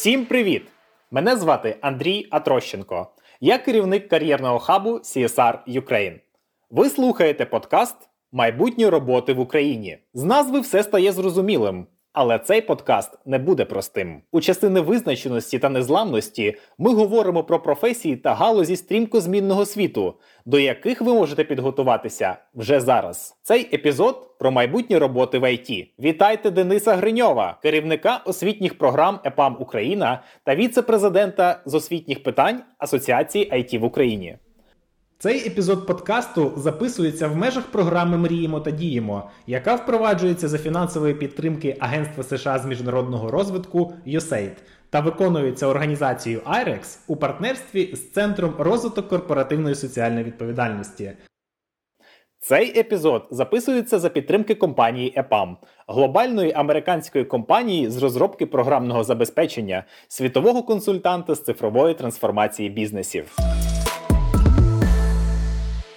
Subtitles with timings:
[0.00, 0.62] Всім привіт!
[1.10, 3.06] Мене звати Андрій Атрощенко.
[3.40, 6.20] Я керівник кар'єрного хабу CSR Ukraine.
[6.70, 7.96] Ви слухаєте подкаст
[8.32, 9.98] Майбутні роботи в Україні.
[10.14, 11.86] З назви все стає зрозумілим.
[12.12, 14.22] Але цей подкаст не буде простим.
[14.32, 20.14] У часи невизначеності та незламності ми говоримо про професії та галузі стрімко змінного світу,
[20.46, 23.36] до яких ви можете підготуватися вже зараз.
[23.42, 25.94] Цей епізод про майбутні роботи в ІТ.
[25.98, 33.78] Вітайте Дениса Гриньова, керівника освітніх програм ЕПАМ Україна та віце-президента з освітніх питань Асоціації IT
[33.78, 34.38] в Україні.
[35.22, 41.76] Цей епізод подкасту записується в межах програми Мріємо та діємо, яка впроваджується за фінансової підтримки
[41.80, 44.50] Агентства США з міжнародного розвитку USAID
[44.90, 51.12] та виконується організацією IREX у партнерстві з Центром розвиток корпоративної соціальної відповідальності.
[52.38, 55.56] Цей епізод записується за підтримки компанії EPAM,
[55.88, 63.36] глобальної американської компанії з розробки програмного забезпечення, світового консультанта з цифрової трансформації бізнесів.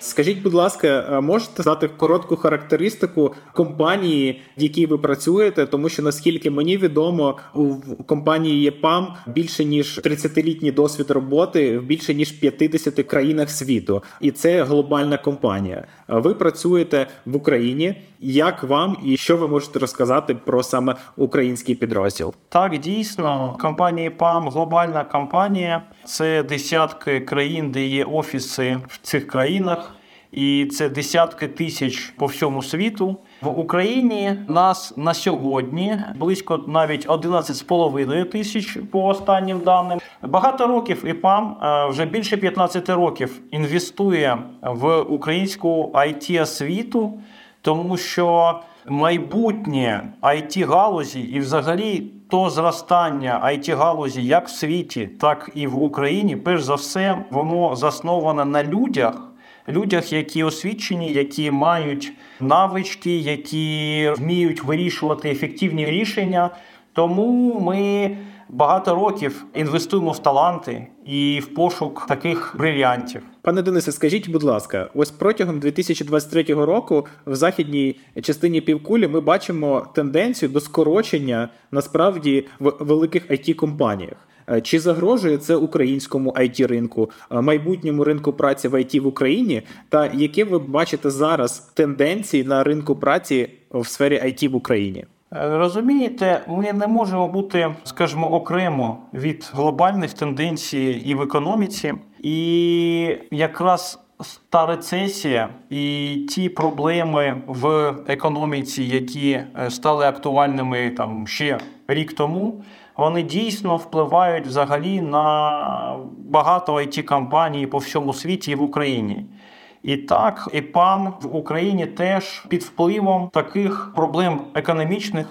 [0.03, 6.51] Скажіть, будь ласка, можете дати коротку характеристику компанії, в якій ви працюєте, тому що наскільки
[6.51, 13.49] мені відомо, у компанії ЄПАМ більше ніж 30-літній досвід роботи в більше ніж 50 країнах
[13.49, 15.87] світу, і це глобальна компанія.
[16.07, 17.95] Ви працюєте в Україні.
[18.25, 22.33] Як вам і що ви можете розказати про саме український підрозділ?
[22.49, 25.83] Так, дійсно, компанія ПАМ глобальна компанія.
[26.05, 29.95] Це десятки країн, де є офіси в цих країнах,
[30.31, 33.17] і це десятки тисяч по всьому світу.
[33.41, 39.99] В Україні нас на сьогодні близько навіть 11,5 тисяч по останнім даним.
[40.21, 41.57] Багато років ІПАМ
[41.89, 47.19] вже більше 15 років інвестує в українську it освіту
[47.63, 55.49] тому що майбутнє it галузі і, взагалі, то зростання it галузі як в світі, так
[55.55, 59.21] і в Україні, перш за все, воно засноване на людях.
[59.69, 66.49] Людях, які освічені, які мають навички, які вміють вирішувати ефективні рішення.
[66.93, 68.11] Тому ми
[68.53, 73.21] багато років інвестуємо в таланти і в пошук таких брильянтів.
[73.41, 79.87] Пане Денисе, скажіть, будь ласка, ось протягом 2023 року в західній частині півкулі ми бачимо
[79.95, 84.17] тенденцію до скорочення насправді в великих it компаніях.
[84.49, 89.61] Е, чи загрожує це українському it ринку, е, майбутньому ринку праці в IT в Україні?
[89.89, 95.05] Та які ви бачите зараз тенденції на ринку праці в сфері IT в Україні?
[95.35, 103.17] Е, розумієте, ми не можемо бути, скажімо, окремо від глобальних тенденцій і в економіці, і
[103.31, 103.99] якраз
[104.49, 112.63] та рецесія і ті проблеми в економіці, які е, стали актуальними там ще рік тому,
[112.97, 119.25] вони дійсно впливають взагалі на багато it компаній по всьому світі і в Україні.
[119.83, 125.27] І так, ІПАМ в Україні теж під впливом таких проблем економічних.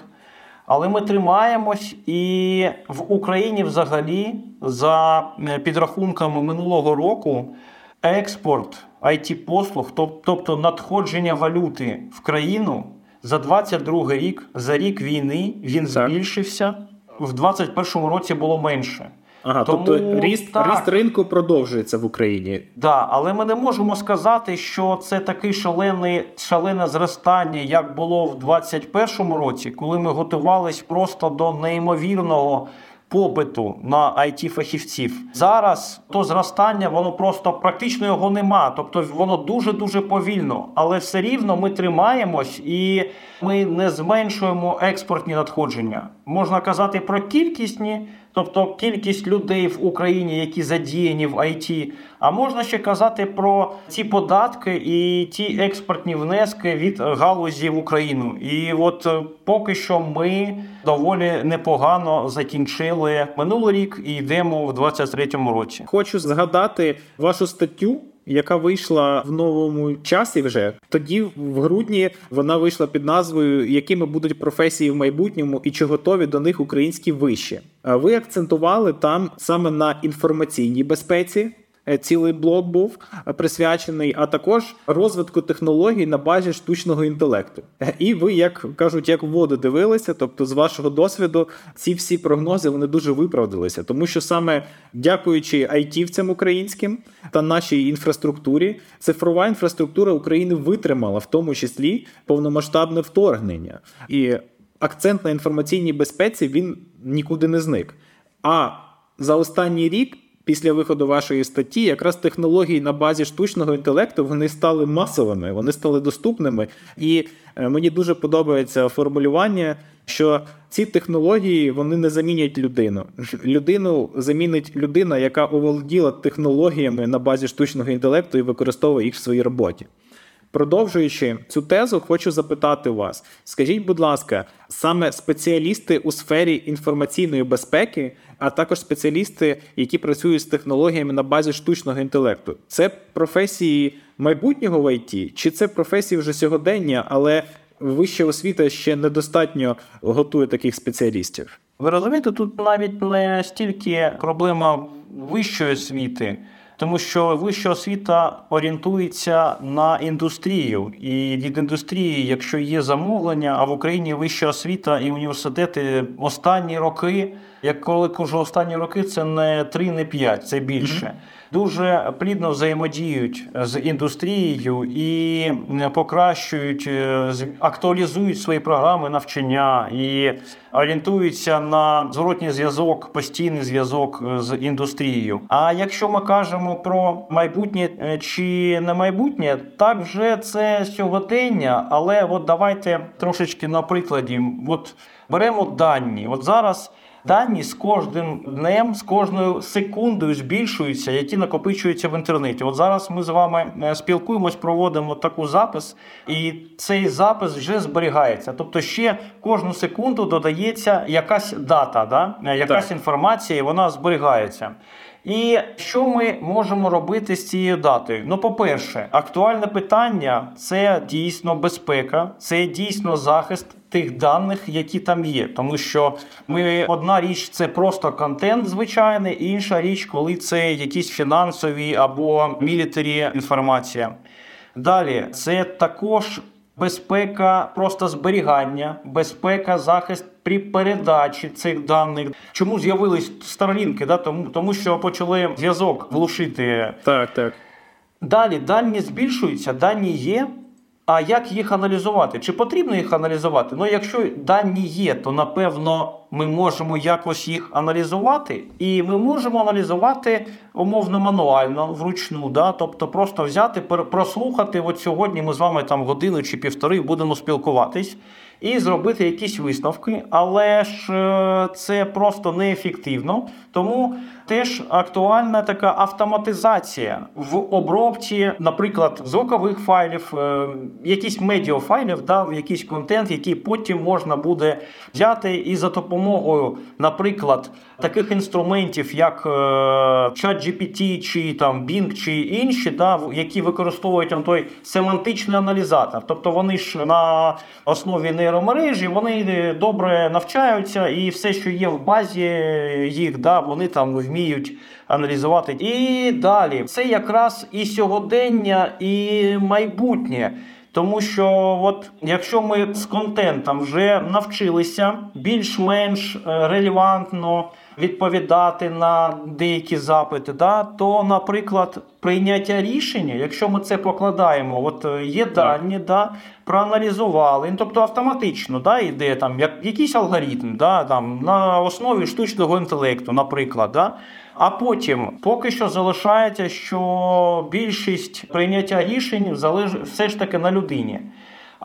[0.65, 7.55] Але ми тримаємось, і в Україні взагалі, за е, підрахунками минулого року,
[8.01, 9.91] експорт it послуг
[10.25, 12.83] тобто надходження валюти в країну
[13.23, 16.73] за 22 рік, за рік війни, він збільшився.
[17.19, 19.09] В 2021 році було менше.
[19.43, 22.57] Ага, Тому, тобто ріст так, ріст ринку продовжується в Україні.
[22.57, 28.25] Так, да, але ми не можемо сказати, що це таке шалене, шалене зростання, як було
[28.25, 32.67] в 2021 році, коли ми готувалися просто до неймовірного
[33.13, 38.69] попиту на it фахівців зараз то зростання, воно просто практично його нема.
[38.69, 43.09] Тобто воно дуже дуже повільно, але все рівно ми тримаємось і
[43.41, 46.07] ми не зменшуємо експортні надходження.
[46.25, 48.07] Можна казати про кількісні.
[48.33, 54.03] Тобто кількість людей в Україні, які задіяні в ІТ, а можна ще казати про ці
[54.03, 58.37] податки і ті експортні внески від галузі в Україну.
[58.41, 65.53] І от е, поки що ми доволі непогано закінчили минулий рік і йдемо в 23-му
[65.53, 65.83] році.
[65.87, 72.87] Хочу згадати вашу статтю яка вийшла в новому часі вже тоді, в грудні, вона вийшла
[72.87, 77.59] під назвою Якими будуть професії в майбутньому і чи готові до них українські виші.
[77.83, 81.51] Ви акцентували там саме на інформаційній безпеці.
[81.89, 82.97] Е, цілий блок був
[83.27, 87.61] е, присвячений, а також розвитку технологій на базі штучного інтелекту.
[87.81, 92.69] Е, і ви, як кажуть, як воду дивилися, тобто з вашого досвіду, ці всі прогнози
[92.69, 94.63] вони дуже виправдалися, тому що саме
[94.93, 96.97] дякуючи айтівцям українським
[97.31, 103.79] та нашій інфраструктурі, цифрова інфраструктура України витримала в тому числі повномасштабне вторгнення
[104.09, 104.33] і
[104.79, 107.95] акцент на інформаційній безпеці він нікуди не зник.
[108.43, 108.69] А
[109.19, 114.85] за останній рік, після виходу вашої статті, якраз технології на базі штучного інтелекту вони стали
[114.85, 116.67] масовими, вони стали доступними.
[116.97, 119.75] І е, мені дуже подобається формулювання,
[120.05, 123.05] що ці технології вони не замінять людину.
[123.45, 129.41] Людину замінить людина, яка оволоділа технологіями на базі штучного інтелекту і використовує їх в своїй
[129.41, 129.85] роботі.
[130.53, 138.11] Продовжуючи цю тезу, хочу запитати вас: скажіть, будь ласка, саме спеціалісти у сфері інформаційної безпеки,
[138.37, 144.95] а також спеціалісти, які працюють з технологіями на базі штучного інтелекту, це професії майбутнього в
[144.95, 147.43] ІТ, чи це професії вже сьогодення, але
[147.79, 151.59] вища освіта ще недостатньо готує таких спеціалістів?
[151.79, 154.85] Ви розумієте, тут навіть не стільки проблема
[155.29, 156.37] вищої освіти,
[156.77, 163.71] тому що вища освіта орієнтується на індустрію, і від індустрії, якщо є замовлення, а в
[163.71, 169.91] Україні вища освіта і університети останні роки, як коли кажу останні роки, це не 3,
[169.91, 171.13] не 5, це більше.
[171.53, 175.51] Дуже плідно взаємодіють з індустрією і
[175.93, 180.31] покращують, е, актуалізують свої програми навчання і
[180.71, 185.39] орієнтуються на зворотній зв'язок, постійний зв'язок е, з індустрією.
[185.47, 192.23] А якщо ми кажемо про майбутнє е, чи не майбутнє, так вже це сьогодення, але
[192.23, 194.41] от давайте трошечки на прикладі.
[194.67, 194.95] От
[195.29, 196.27] беремо дані.
[196.27, 196.91] От зараз.
[197.25, 202.63] Дані з кожним днем, з кожною секундою збільшуються, які накопичуються в інтернеті.
[202.63, 205.95] От зараз ми з вами е, спілкуємось, проводимо таку запис,
[206.27, 208.53] і цей запис вже зберігається.
[208.53, 212.35] Тобто, ще кожну секунду додається якась дата, да?
[212.45, 212.97] е, якась Так.
[212.97, 214.71] інформація, і вона зберігається.
[215.23, 218.23] І що ми можемо робити з цією датою?
[218.27, 225.47] Ну, по-перше, актуальне питання це дійсно безпека, це дійсно захист тих даних, які там є.
[225.47, 226.17] Тому що
[226.47, 233.31] ми одна річ це просто контент звичайний, інша річ, коли це якісь фінансові або мілітарі
[233.35, 234.15] інформація.
[234.75, 236.41] Далі це також
[236.77, 242.31] безпека просто зберігання, безпека, захист при передачі цих даних.
[242.51, 244.05] Чому з'явились старолінки?
[244.05, 244.17] Да?
[244.17, 247.53] Тому, тому що почали зв'язок глушити Так, так.
[248.21, 250.47] Далі дані збільшуються, дані є.
[251.05, 252.39] А як їх аналізувати?
[252.39, 253.75] Чи потрібно їх аналізувати?
[253.79, 260.45] Ну, якщо дані є, то напевно ми можемо якось їх аналізувати, і ми можемо аналізувати
[260.73, 262.49] умовно мануально, вручну.
[262.49, 262.71] Да?
[262.71, 264.81] Тобто просто взяти, прослухати.
[264.81, 268.17] От сьогодні ми з вами там годину чи півтори будемо спілкуватись
[268.63, 273.47] і зробити якісь висновки, але ж е, це просто неефективно.
[273.71, 274.15] Тому
[274.45, 280.67] теж актуальна така автоматизація в обробці, наприклад, звукових файлів, е,
[281.03, 284.77] якісь медіафайлів, да, якийсь контент, який потім можна буде
[285.13, 292.89] взяти і за допомогою, наприклад, таких інструментів, як е, ChatGPT, чи там Bing, чи інші,
[292.89, 296.23] да, які використовують той семантичний аналізатор.
[296.27, 297.55] Тобто вони ж на
[297.85, 302.41] основі нейромережі вони е, добре навчаються, і все, що є в базі
[303.09, 304.73] їх, да, вони там вміють
[305.07, 305.75] аналізувати.
[305.79, 310.51] І далі це якраз і сьогодення, і майбутнє.
[310.93, 311.49] Тому що,
[311.83, 320.83] от якщо ми з контентом вже навчилися більш-менш е, релевантно відповідати на деякі запити, да,
[320.83, 326.31] то, наприклад, прийняття рішення, якщо ми це покладаємо, от е, є дані, да,
[326.63, 332.77] проаналізували, ну, тобто автоматично да, йде там як, якийсь алгоритм да, там, на основі штучного
[332.77, 333.91] інтелекту, наприклад.
[333.91, 334.13] Да,
[334.55, 341.19] а потім поки що залишається, що більшість прийняття рішень залежить все ж таки на людині.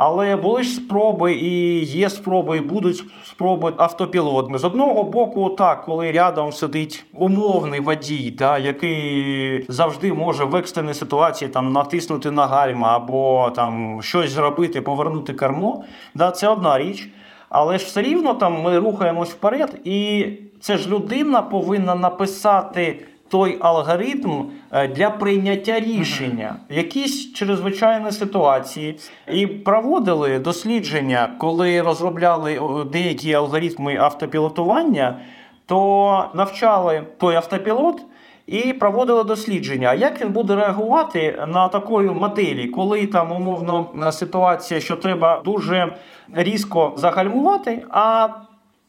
[0.01, 4.59] Але були ж спроби, і є спроби, і будуть спроби автопілотами.
[4.59, 10.95] З одного боку, так, коли рядом сидить умовний водій, да, який завжди може в екстреній
[10.95, 17.09] ситуації там натиснути на гальма або там щось зробити, повернути кермо, да, це одна річ.
[17.49, 20.27] Але ж все рівно там ми рухаємось вперед, і
[20.61, 24.43] це ж людина повинна написати той алгоритм
[24.73, 28.99] е, для прийняття рішення, якісь чрезвичайні ситуації.
[29.33, 32.61] І проводили дослідження, коли розробляли
[32.93, 35.19] деякі алгоритми автопілотування,
[35.67, 38.03] то навчали той автопілот.
[38.47, 44.97] І проводили дослідження, як він буде реагувати на такої моделі, коли там умовно ситуація, що
[44.97, 45.97] треба дуже
[46.33, 48.29] різко загальмувати, а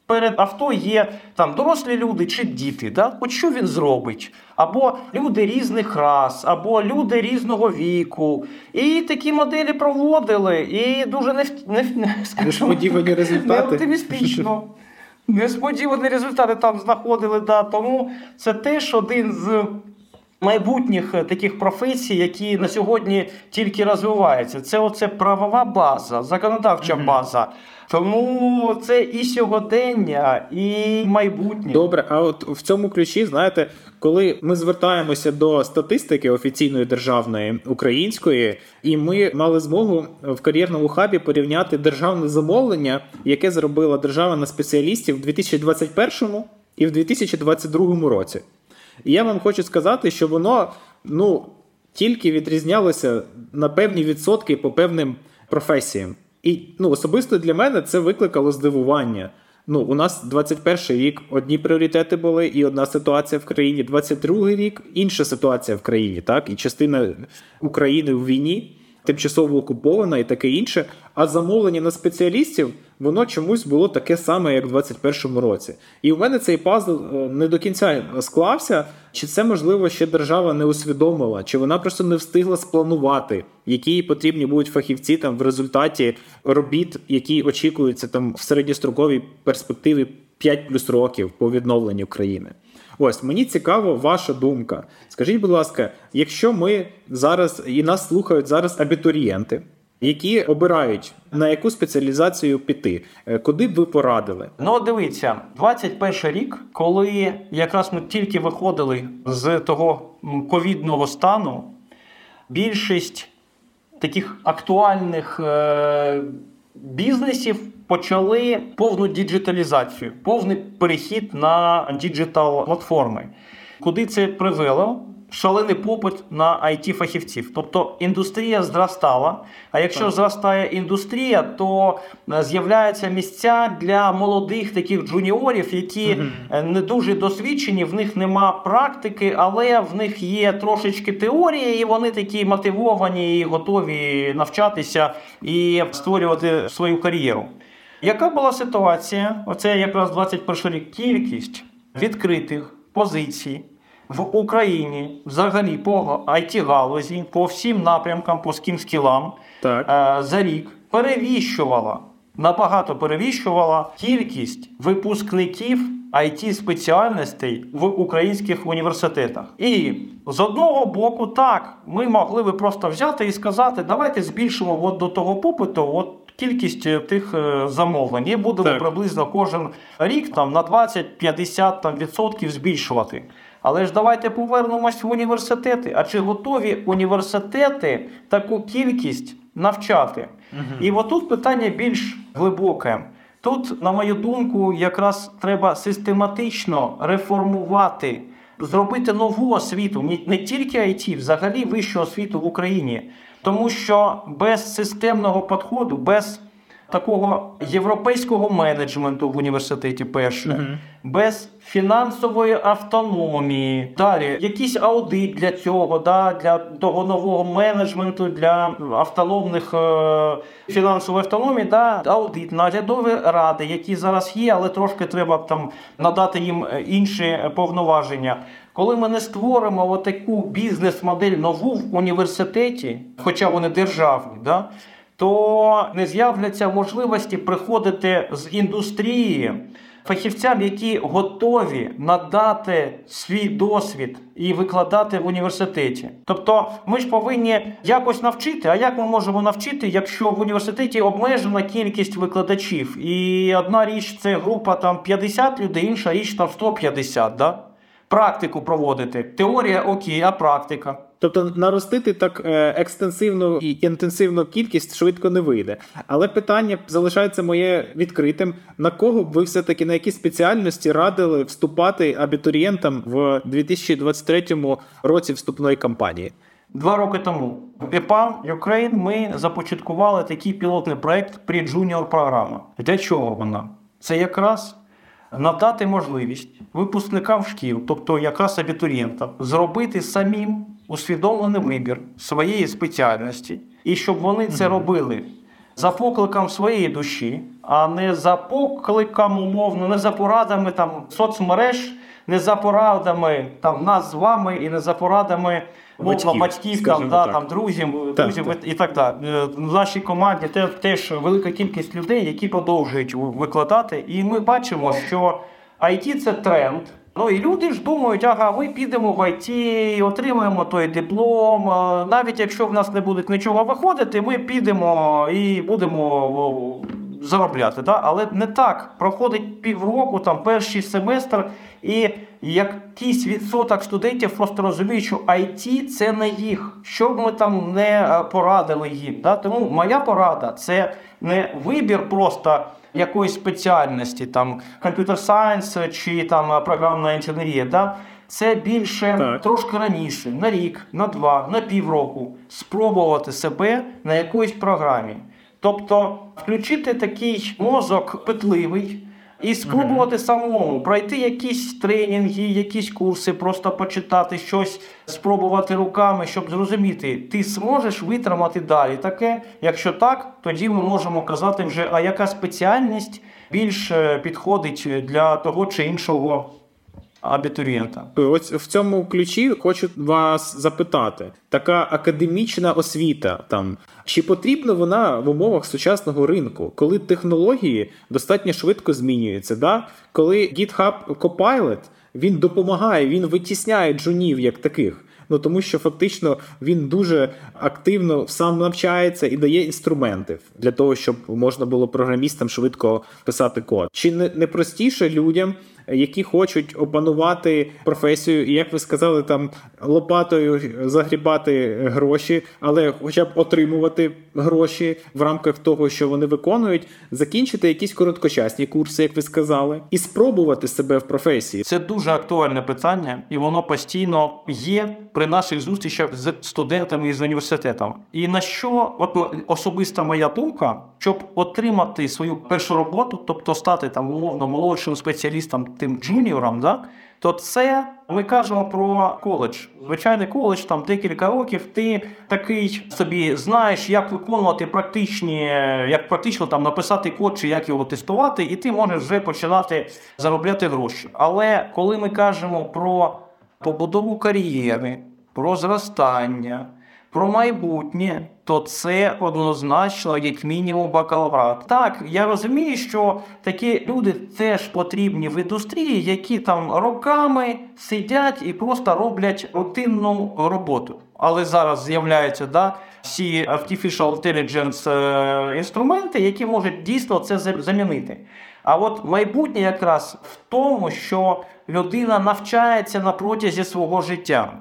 [0.09, 2.89] перед авто є там дорослі люди чи діти.
[2.89, 3.17] Да?
[3.19, 4.33] От що він зробить?
[4.55, 8.45] Або люди різних рас, або люди різного віку.
[8.73, 12.15] І такі моделі проводили, і дуже не, не, не,
[13.15, 13.61] результати.
[13.61, 14.63] не оптимістично.
[15.27, 17.63] Несподівані результати там знаходили, да.
[17.63, 19.65] тому це теж один з
[20.41, 24.61] майбутніх е, таких професій, які на сьогодні тільки розвиваються.
[24.61, 27.47] Це оце правова база, законодавча база.
[27.91, 31.73] Тому це і сьогодення, і майбутнє.
[31.73, 38.57] Добре, а от в цьому ключі, знаєте, коли ми звертаємося до статистики офіційної державної української,
[38.83, 45.15] і ми мали змогу в кар'єрному хабі порівняти державне замовлення, яке зробила держава на спеціалістів
[45.15, 46.43] в 2021
[46.77, 48.41] і в 2022 році.
[49.05, 50.71] І я вам хочу сказати, що воно
[51.03, 51.45] ну
[51.93, 53.21] тільки відрізнялося
[53.53, 55.15] на певні відсотки по певним
[55.49, 56.15] професіям.
[56.43, 59.29] І ну, особисто для мене це викликало здивування.
[59.67, 63.83] Ну, у нас 21 рік одні пріоритети були, і одна ситуація в країні.
[63.83, 67.15] 22 рік інша ситуація в країні, так, і частина
[67.61, 70.85] України в війні, тимчасово окупована і таке інше.
[71.13, 75.73] А замовлення на спеціалістів воно чомусь було таке саме, як в 21-му році.
[76.01, 78.85] І у мене цей пазл е, не до кінця склався.
[79.11, 84.45] Чи це можливо ще держава не усвідомила, чи вона просто не встигла спланувати, які потрібні
[84.45, 91.31] будуть фахівці там в результаті робіт, які очікуються там в середньостроковій перспективі 5 плюс років
[91.37, 92.51] по відновленню країни.
[92.97, 94.83] Ось мені цікаво ваша думка.
[95.09, 99.61] Скажіть, будь ласка, якщо ми зараз і нас слухають зараз абітурієнти,
[100.01, 104.49] які обирають на яку спеціалізацію піти, е, куди б ви порадили?
[104.59, 110.09] Ну, дивіться, 21 рік, коли якраз ми тільки виходили з того
[110.49, 111.63] ковідного стану,
[112.49, 113.29] більшість
[113.99, 116.21] таких актуальних е-
[116.75, 123.29] бізнесів почали повну діджиталізацію, повний перехід на digital платформи.
[123.79, 125.01] Куди це привело?
[125.31, 129.43] Шалений попит на it фахівців Тобто індустрія зростала.
[129.71, 130.11] А якщо Так.
[130.11, 131.99] зростає індустрія, то
[132.33, 136.17] е, з'являються місця для молодих таких джуніорів, які
[136.51, 141.85] е, не дуже досвідчені, в них нема практики, але в них є трошечки теорії, і
[141.85, 147.45] вони такі мотивовані і готові навчатися і створювати свою кар'єру.
[148.01, 149.43] Яка була ситуація?
[149.47, 151.63] Оце якраз 21 рік кількість
[152.01, 153.61] відкритих позицій
[154.09, 159.89] в Україні взагалі по it галузі, по всім напрямкам, по скілам Так.
[159.89, 161.99] е, за рік перевіщувала,
[162.37, 165.79] набагато перевіщувала кількість випускників
[166.13, 169.45] it спеціальностей в українських університетах.
[169.57, 169.93] І
[170.27, 175.07] з одного боку, так, ми могли би просто взяти і сказати, давайте збільшимо от до
[175.07, 175.89] того попиту.
[175.93, 178.79] От Кількість е, тих е, замовлень і будемо Так.
[178.79, 183.23] приблизно кожен рік там на 20-50 там, відсотків збільшувати.
[183.69, 185.93] Але ж давайте повернемось в університети.
[185.95, 190.27] А чи готові університети таку кількість навчати?
[190.81, 193.03] І отут питання більш глибоке.
[193.41, 198.21] Тут, на мою думку, якраз треба систематично реформувати,
[198.59, 203.11] зробити нову освіту, не, не тільки IT, взагалі вищу освіту в Україні.
[203.41, 206.41] Тому що без системного підходу, без
[206.91, 216.33] такого європейського менеджменту в університеті перше, без фінансової автономії, далі якийсь аудит для цього, да,
[216.43, 224.33] для того нового менеджменту, для автономних е, фінансової автономії, да, аудит, наглядові ради, які зараз
[224.35, 228.37] є, але трошки треба там надати їм е, інші повноваження.
[228.73, 234.69] Коли ми не створимо таку бізнес-модель нову в університеті, хоча вони державні, да,
[235.19, 239.53] то не з'являться можливості приходити з індустрії
[240.05, 246.09] фахівцям, які готові надати свій досвід і викладати в університеті.
[246.25, 248.69] Тобто ми ж повинні якось навчити.
[248.69, 252.97] А як ми можемо навчити, якщо в університеті обмежена кількість викладачів?
[253.05, 257.59] І одна річ це група там 50 людей, інша річ там 150, да?
[258.07, 259.23] Практику проводити.
[259.23, 260.97] Теорія окей, а практика.
[261.19, 265.77] Тобто наростити так е, екстенсивну і інтенсивну кількість швидко не вийде.
[266.07, 272.15] Але питання залишається моє відкритим: на кого б ви все-таки на які спеціальності радили вступати
[272.19, 274.45] абітурієнтам в 2023
[275.03, 276.31] році вступної кампанії?
[276.73, 282.61] Два роки тому в EPAM Ukraine ми започаткували такий пілотний проект Pre-Junior програма.
[282.77, 283.69] Для чого вона?
[283.99, 284.75] Це якраз
[285.37, 294.17] надати можливість випускникам шкіл, тобто якраз абітурієнтам, зробити самим усвідомлений вибір своєї спеціальності, і щоб
[294.17, 295.21] вони це робили
[295.75, 301.91] за покликом своєї душі, а не за покликом умовно, не за порадами там соцмереж,
[302.27, 305.63] не за порадами там нас з вами і не за порадами
[305.99, 307.33] Батьків, батьків, там, да, так.
[307.33, 308.57] там друзів, Так, друзів так.
[308.63, 309.15] і так далі.
[309.23, 310.47] Е, В нашій команді
[310.81, 315.39] теж велика кількість людей, які продовжують викладати, і ми бачимо, що
[315.81, 316.81] IT це тренд.
[317.19, 321.65] Ну і люди ж думають, ага, ми підемо в IT, отримаємо той диплом.
[322.09, 326.81] Навіть якщо в нас не буде нічого виходити, ми підемо і будемо
[327.21, 327.81] заробляти.
[327.81, 327.99] Да?
[328.03, 328.95] Але не так.
[328.97, 331.45] Проходить півроку, там перший семестр,
[331.81, 332.09] і
[332.41, 336.77] якийсь відсоток студентів просто розуміють, що IT це не їх.
[336.83, 339.21] Що б ми там не е, порадили їм.
[339.23, 339.35] Да?
[339.35, 347.13] Тому моя порада це не вибір просто якоїсь спеціальності, там комп'ютер сайенс чи там програмна
[347.13, 347.65] інженерія.
[347.65, 347.95] Да?
[348.27, 349.41] Це більше Так.
[349.41, 355.15] трошки раніше, на рік, на два, на півроку спробувати себе на якоїсь програмі.
[355.59, 359.03] Тобто включити такий мозок питливий
[359.41, 367.17] і спробувати самому пройти якісь тренінги, якісь курси, просто почитати щось, спробувати руками, щоб зрозуміти,
[367.17, 369.41] ти зможеш витримати далі таке.
[369.61, 375.65] Якщо так, тоді ми можемо казати вже, а яка спеціальність більш е, підходить для того
[375.65, 376.58] чи іншого
[377.21, 378.05] абітурієнта.
[378.15, 385.29] Ось в цьому ключі хочу вас запитати: така академічна освіта там чи потрібна вона в
[385.29, 389.55] умовах сучасного ринку, коли технології достатньо швидко змінюються?
[389.55, 389.87] Да?
[390.11, 391.79] Коли GitHub Copilot
[392.15, 395.05] він допомагає, він витісняє джунів як таких.
[395.29, 401.15] Ну тому що фактично він дуже активно сам навчається і дає інструменти для того, щоб
[401.27, 403.89] можна було програмістам швидко писати код.
[403.91, 405.55] Чи не, не простіше людям,
[405.91, 409.49] які хочуть опанувати професію, і як ви сказали, там
[409.81, 417.67] лопатою загрібати гроші, але хоча б отримувати гроші в рамках того, що вони виконують, закінчити
[417.67, 421.63] якісь короткочасні курси, як ви сказали, і спробувати себе в професії.
[421.63, 427.93] Це дуже актуальне питання, і воно постійно є при наших зустрічах з студентами із університетом.
[428.11, 434.11] І на що от особиста моя думка, щоб отримати свою першу роботу, тобто стати там
[434.11, 436.83] умовно молодшим спеціалістом, тим джуніором, да,
[437.19, 439.57] то це ми кажемо про коледж.
[439.85, 441.65] Звичайний коледж, там декілька років.
[441.73, 445.43] Ти такий собі знаєш, як виконувати практичні,
[445.89, 450.67] як практично там написати код чи як його тестувати, і ти можеш вже починати заробляти
[450.67, 451.09] гроші.
[451.13, 453.19] Але коли ми кажемо про
[453.59, 454.99] побудову кар'єри,
[455.33, 456.65] про зростання,
[457.09, 461.67] про майбутнє, то це однозначно як мінімум бакалаврат.
[461.67, 468.53] Так, я розумію, що такі люди теж потрібні в індустрії, які там роками сидять і
[468.53, 470.95] просто роблять рутинну роботу.
[471.17, 478.17] Але зараз з'являються да, всі artificial intelligence е, інструменти, які можуть дійсно це замінити.
[478.63, 484.53] А от майбутнє якраз в тому, що людина навчається на протязі свого життя.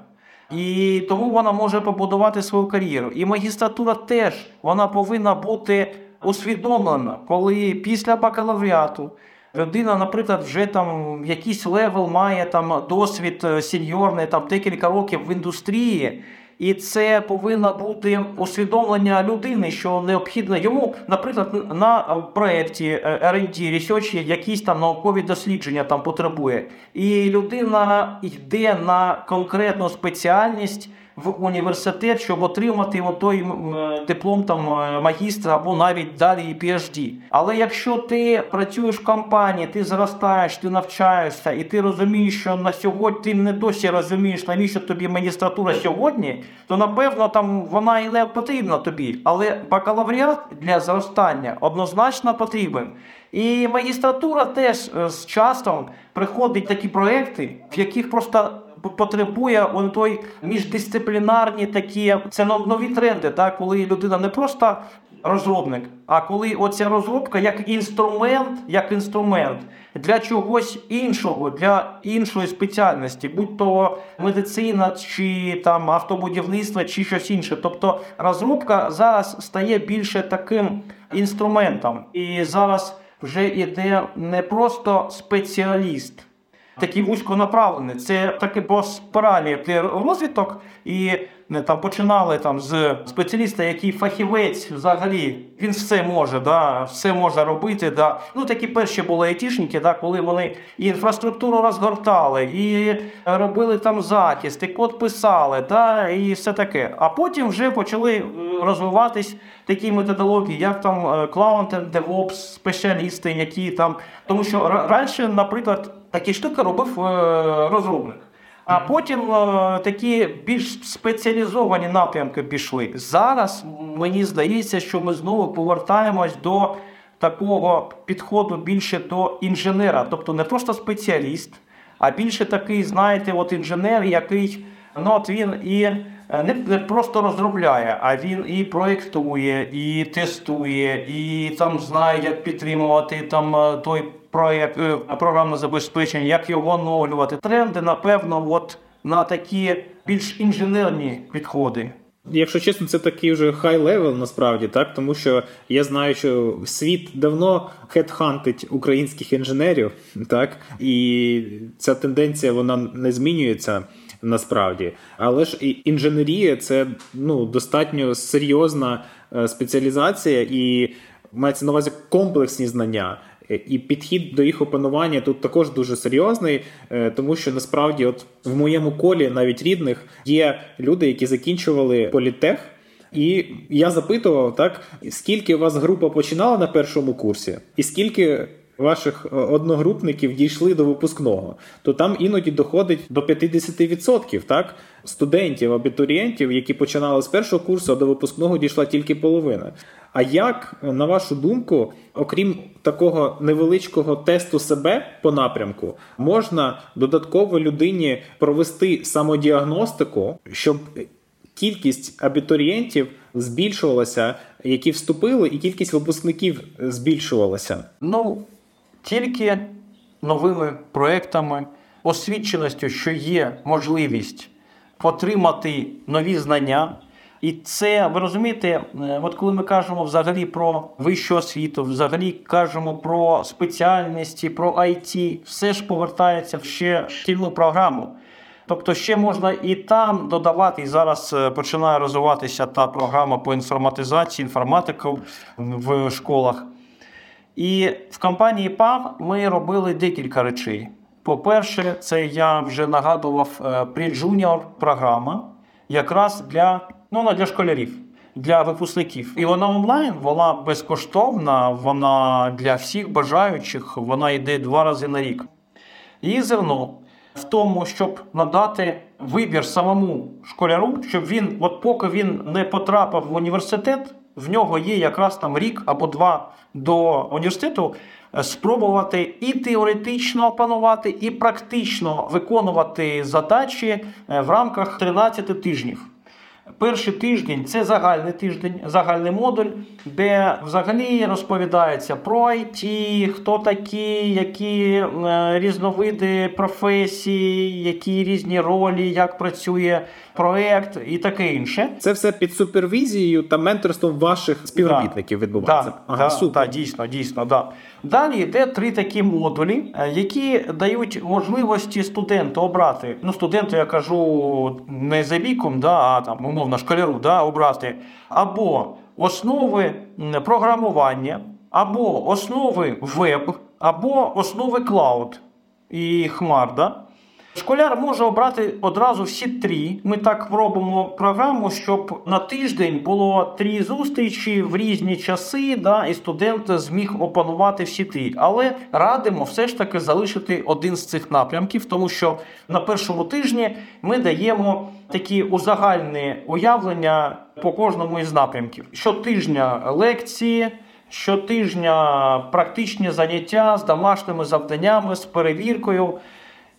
[0.51, 3.09] І тому вона може побудувати свою кар'єру.
[3.09, 9.11] І магістратура теж вона повинна бути усвідомлена, коли після бакалавріату
[9.55, 15.31] людина, наприклад, вже там якийсь level має там досвід е, сеньорний, там декілька років в
[15.31, 16.23] індустрії.
[16.59, 21.99] І це повинно бути усвідомлення людини, що необхідно йому, наприклад, на
[22.35, 26.67] проєкті е, R&D, research якісь там наукові дослідження там потребує.
[26.93, 30.89] І людина йде на конкретну спеціальність
[31.23, 33.45] в університет, щоб отримати той
[34.07, 37.13] диплом там е, магістра або навіть далі і PhD.
[37.29, 42.73] Але якщо ти працюєш в компанії, ти зростаєш, ти навчаєшся, і ти розумієш, що на
[42.73, 48.25] сьогодні ти не досі розумієш, навіщо тобі магістратура сьогодні, то напевно там вона і не
[48.25, 49.19] потрібна тобі.
[49.23, 52.87] Але бакалавріат для зростання однозначно потрібен.
[53.31, 60.19] І магістратура теж е, з часом приходять такі проекти, в яких просто потребує он той
[60.43, 64.77] міждисциплінарні такі це нові тренди, так, коли людина не просто
[65.23, 69.59] розробник, а коли оця розробка як інструмент, як інструмент
[69.95, 77.55] для чогось іншого, для іншої спеціальності, будь то медицина чи там автобудівництво, чи щось інше.
[77.55, 80.81] Тобто розробка зараз стає більше таким
[81.13, 86.28] інструментом, і зараз вже йде не просто спеціаліст.
[86.79, 87.95] Такі вузьконаправлені.
[87.95, 91.11] Це таки по спиралі йти розвиток, і
[91.51, 97.43] не, там починали там з спеціаліста, який фахівець взагалі він все може, да, все може
[97.43, 97.91] робити.
[97.91, 98.19] Да.
[98.35, 104.63] Ну такі перші були айтішники, да, коли вони і інфраструктуру розгортали, і робили там захист,
[104.63, 106.95] і код писали, да, і все таке.
[106.97, 108.23] А потім вже почали е,
[108.61, 113.95] розвиватись такі методології, як там е, and DevOps спеціалісти, які там.
[114.27, 118.17] Тому що раніше, наприклад, такі штуки робив е, розробник.
[118.65, 122.91] А потім е, такі більш спеціалізовані напрямки пішли.
[122.95, 123.65] Зараз
[123.97, 126.75] мені здається, що ми знову повертаємось до
[127.17, 131.53] такого підходу більше до інженера, тобто не просто спеціаліст,
[131.99, 134.65] а більше такий, знаєте, от інженер, який
[135.03, 136.03] ну, от він і е,
[136.67, 143.81] не, просто розробляє, а він і проєктує, і тестує, і там знає, як підтримувати там
[143.81, 147.37] той проєкт, е, програмне забезпечення, як його оновлювати.
[147.37, 149.75] Тренди, напевно, от на такі
[150.07, 151.91] більш інженерні підходи.
[152.31, 157.09] Якщо чесно, це такий вже high level насправді, так тому що я знаю, що світ
[157.13, 159.91] давно хедхантить українських інженерів,
[160.29, 161.43] так і
[161.77, 163.83] ця тенденція вона не змінюється
[164.21, 164.91] насправді.
[165.17, 169.03] Але ж інженерія це ну достатньо серйозна
[169.35, 170.93] е, спеціалізація і
[171.31, 173.21] мається на увазі комплексні знання.
[173.51, 178.25] Е, І підхід до їх опанування тут також дуже серйозний, е, тому що насправді, от
[178.43, 182.59] в моєму колі, навіть рідних, є люди, які закінчували політех.
[183.13, 188.47] І я запитував, так, скільки у вас група починала на першому курсі, і скільки
[188.79, 196.51] ваших е, одногрупників дійшли до випускного, то там іноді доходить до 50% так, студентів, абітурієнтів,
[196.51, 199.73] які починали з першого курсу, а до випускного дійшла тільки половина.
[200.13, 208.23] А як, на вашу думку, окрім такого невеличкого тесту себе по напрямку, можна додатково людині
[208.39, 210.77] провести самодіагностику, щоб
[211.53, 217.83] кількість абітурієнтів збільшувалася, які вступили, і кількість випускників збільшувалася?
[218.01, 218.45] Ну,
[219.01, 219.57] тільки
[220.21, 221.65] новими проектами,
[222.03, 224.49] освіченістю, що є можливість
[225.03, 226.95] отримати нові знання.
[227.41, 232.97] І це, ви розумієте, е, от коли ми кажемо взагалі про вищу освіту, взагалі кажемо
[232.97, 238.07] про спеціальності, про IT, все ж повертається в ще шкільну програму.
[238.67, 244.43] Тобто ще можна і там додавати, і зараз е, починає розвиватися та програма по інформатизації,
[244.43, 245.19] інформатику
[245.57, 246.63] в школах.
[247.59, 250.87] І в компанії PAM ми робили декілька речей.
[251.23, 255.43] По-перше, це я вже нагадував е, pre-junior програма,
[255.89, 257.93] якраз для, ну, для школярів,
[258.35, 259.33] для випускників.
[259.37, 265.45] І вона онлайн, вона безкоштовна, вона для всіх бажаючих, вона йде два рази на рік.
[266.21, 266.93] Її зерно
[267.35, 273.35] в тому, щоб надати вибір самому школяру, щоб він, от поки він не потрапив в
[273.35, 277.95] університет, в нього є якраз там рік або два до університету
[278.35, 286.05] е, спробувати і теоретично опанувати, і практично виконувати задачі е, в рамках 13 тижнів.
[286.77, 289.65] Перший тиждень це загальний тиждень, загальний модуль,
[290.05, 299.37] де взагалі розповідається про IT, хто такі, які е, різновиди професій, які різні ролі, як
[299.37, 300.01] працює
[300.39, 301.89] проект і таке інше.
[301.99, 305.91] Це все під супервізією та менторством ваших співробітників відбувається.
[305.91, 306.65] Так, ага, да, супер.
[306.65, 307.71] да, дійсно, дійсно, да.
[308.03, 313.15] Далі йде три такі модулі, е, які дають можливості студенту обрати.
[313.21, 317.95] Ну, студенту я кажу не за віком, да, а там, умовно, школяру, да, обрати
[318.29, 319.93] або основи
[320.45, 325.39] програмування, або основи веб, або основи клауд
[325.89, 326.75] і хмар.
[326.75, 327.03] Да?
[327.59, 329.95] Школяр може обрати одразу всі три.
[330.03, 336.13] Ми так робимо програму, щоб на тиждень було три зустрічі в різні часи, да, і
[336.13, 338.33] студент зміг опанувати всі три.
[338.37, 343.75] Але радимо все ж таки залишити один з цих напрямків, тому що на першому тижні
[344.01, 348.85] ми даємо такі узагальні уявлення по кожному із напрямків.
[348.91, 350.67] Щотижня лекції.
[351.11, 356.19] Щотижня практичні заняття з домашніми завданнями, з перевіркою.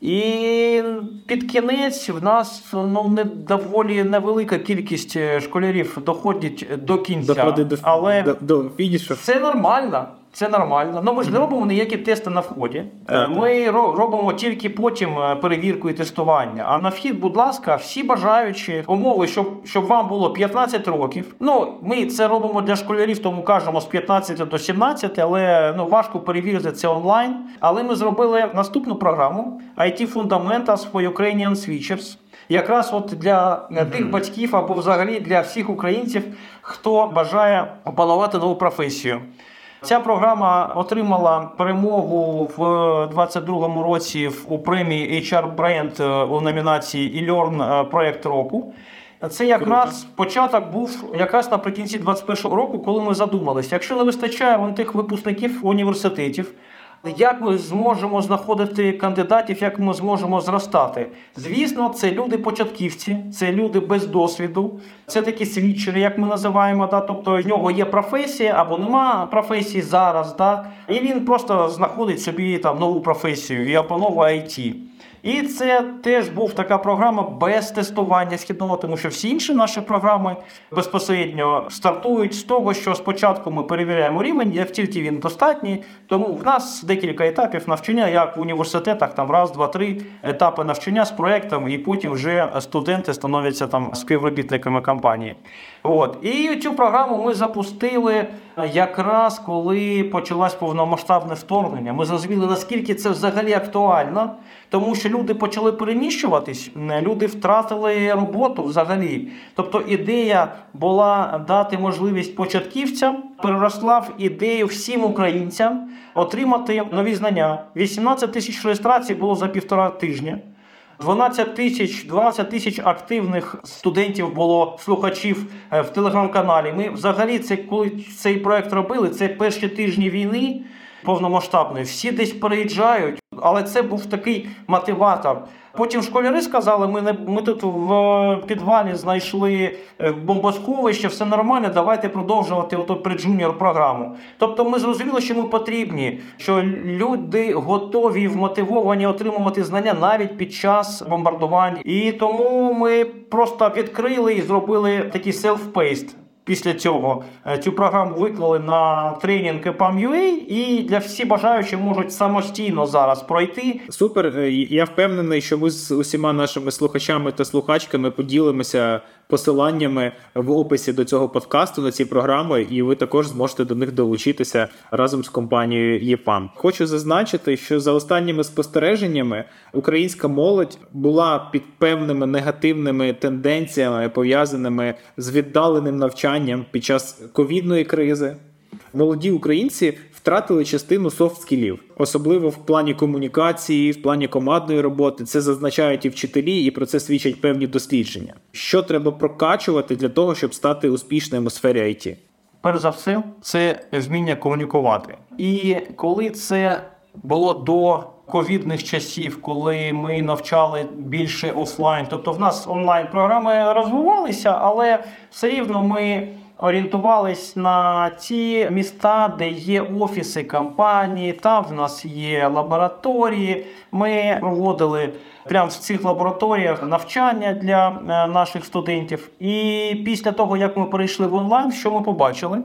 [0.00, 0.82] І
[1.26, 7.34] під кінець в нас ну, не доволі невелика кількість е, школярів доходять до кінця.
[7.34, 9.14] Доходить до, але до, до фінішу.
[9.14, 10.08] це нормально.
[10.32, 11.00] Це нормально.
[11.04, 12.84] Ну ми ж не робимо ніякі тести на вході.
[13.28, 16.64] Ми робимо тільки потім е, перевірку і тестування.
[16.66, 21.34] А на вхід, будь ласка, всі бажаючі умови, щоб, щоб вам було 15 років.
[21.40, 26.20] Ну, ми це робимо для школярів, тому кажемо з 15 до 17, але ну важко
[26.20, 27.36] перевірити це онлайн.
[27.60, 32.16] Але ми зробили наступну програму IT Fundamentals for Ukrainian Switchers.
[32.48, 36.22] Якраз от для е, тих батьків або взагалі для всіх українців,
[36.60, 39.20] хто бажає опанувати нову професію.
[39.82, 42.56] Ця програма отримала перемогу в
[43.14, 48.72] 2022 році у премії HR Brand е, у номінації E-Learn проект року.
[49.30, 54.74] Це якраз початок був якраз наприкінці 2021 року, коли ми задумалися, якщо не вистачає вон
[54.74, 56.52] тих випускників університетів,
[57.16, 61.06] як ми зможемо знаходити кандидатів, як ми зможемо зростати?
[61.36, 66.86] Звісно, це люди початківці, це люди без досвіду, це такі свідчери, як ми називаємо.
[66.86, 67.00] Да?
[67.00, 70.66] Тобто в нього є професія або нема професії зараз, да?
[70.88, 74.74] і він просто знаходить собі там нову професію і опановує IT.
[75.22, 80.36] І це теж був така програма без тестування східного, тому що всі інші наші програми
[80.72, 85.82] безпосередньо стартують з того, що спочатку ми перевіряємо рівень, як тільки він достатній.
[86.06, 91.04] Тому в нас декілька етапів навчання, як в університетах, там раз, два, три етапи навчання
[91.04, 95.36] з проектом, і потім вже студенти становляться там співробітниками компанії.
[95.82, 98.26] От і цю програму ми запустили
[98.72, 101.92] якраз коли почалось повномасштабне вторгнення.
[101.92, 104.30] Ми зрозуміли, наскільки це взагалі актуально,
[104.68, 106.70] тому що люди почали переміщуватись,
[107.02, 109.28] люди втратили роботу взагалі.
[109.54, 117.64] Тобто ідея була дати можливість початківцям, переросла в ідею всім українцям отримати нові знання.
[117.76, 120.38] 18 тисяч реєстрацій було за півтора тижня.
[121.00, 126.72] 12 тисяч 12 тисяч активних студентів було слухачів е, в телеграм-каналі.
[126.76, 130.60] Ми взагалі це коли цей проект робили, це перші тижні війни
[131.04, 131.84] повномасштабної.
[131.84, 135.38] Всі десь переїжджають, але це був такий мотиватор.
[135.76, 141.70] Потім школяри сказали, ми не ми тут в е, підвалі знайшли е, бомбосховище, все нормально,
[141.74, 144.16] давайте продовжувати ото pre-junior програму.
[144.38, 151.02] Тобто ми зрозуміли, що ми потрібні, що люди готові вмотивовані отримувати знання навіть під час
[151.02, 151.78] бомбардувань.
[151.84, 156.08] І тому ми просто відкрили і зробили такий self-paced.
[156.50, 162.86] Після цього е, цю програму виклали на тренінг EPAM.ua і для всі бажаючі можуть самостійно
[162.86, 163.80] зараз пройти.
[163.88, 164.26] Супер.
[164.26, 169.00] Е, Я впевнений, що ми з усіма нашими слухачами та слухачками поділимося
[169.30, 173.92] посиланнями в описі до цього подкасту на ці програми, і ви також зможете до них
[173.92, 176.50] долучитися разом з компанією ЄПАМ.
[176.54, 185.30] Хочу зазначити, що за останніми спостереженнями українська молодь була під певними негативними тенденціями, пов'язаними з
[185.30, 188.36] віддаленим навчанням під час ковідної кризи.
[188.94, 195.24] Молоді українці втратили частину софт-скілів, особливо в плані комунікації, в плані командної роботи.
[195.24, 198.34] Це зазначають і вчителі, і про це свідчать певні дослідження.
[198.52, 202.16] Що треба прокачувати для того, щоб стати успішним у сфері IT?
[202.60, 205.16] Перш за все, це вміння комунікувати.
[205.38, 206.82] І коли це
[207.22, 214.50] було до ковідних часів, коли ми навчали більше офлайн, тобто в нас онлайн програми розвивалися,
[214.60, 216.28] але все рівно ми.
[216.62, 223.66] Орієнтувались на ті міста, де є офіси компанії, там в нас є лабораторії.
[223.92, 225.12] Ми проводили
[225.44, 229.30] прямо в цих лабораторіях навчання для е, наших студентів.
[229.40, 232.62] І після того, як ми перейшли в онлайн, що ми побачили?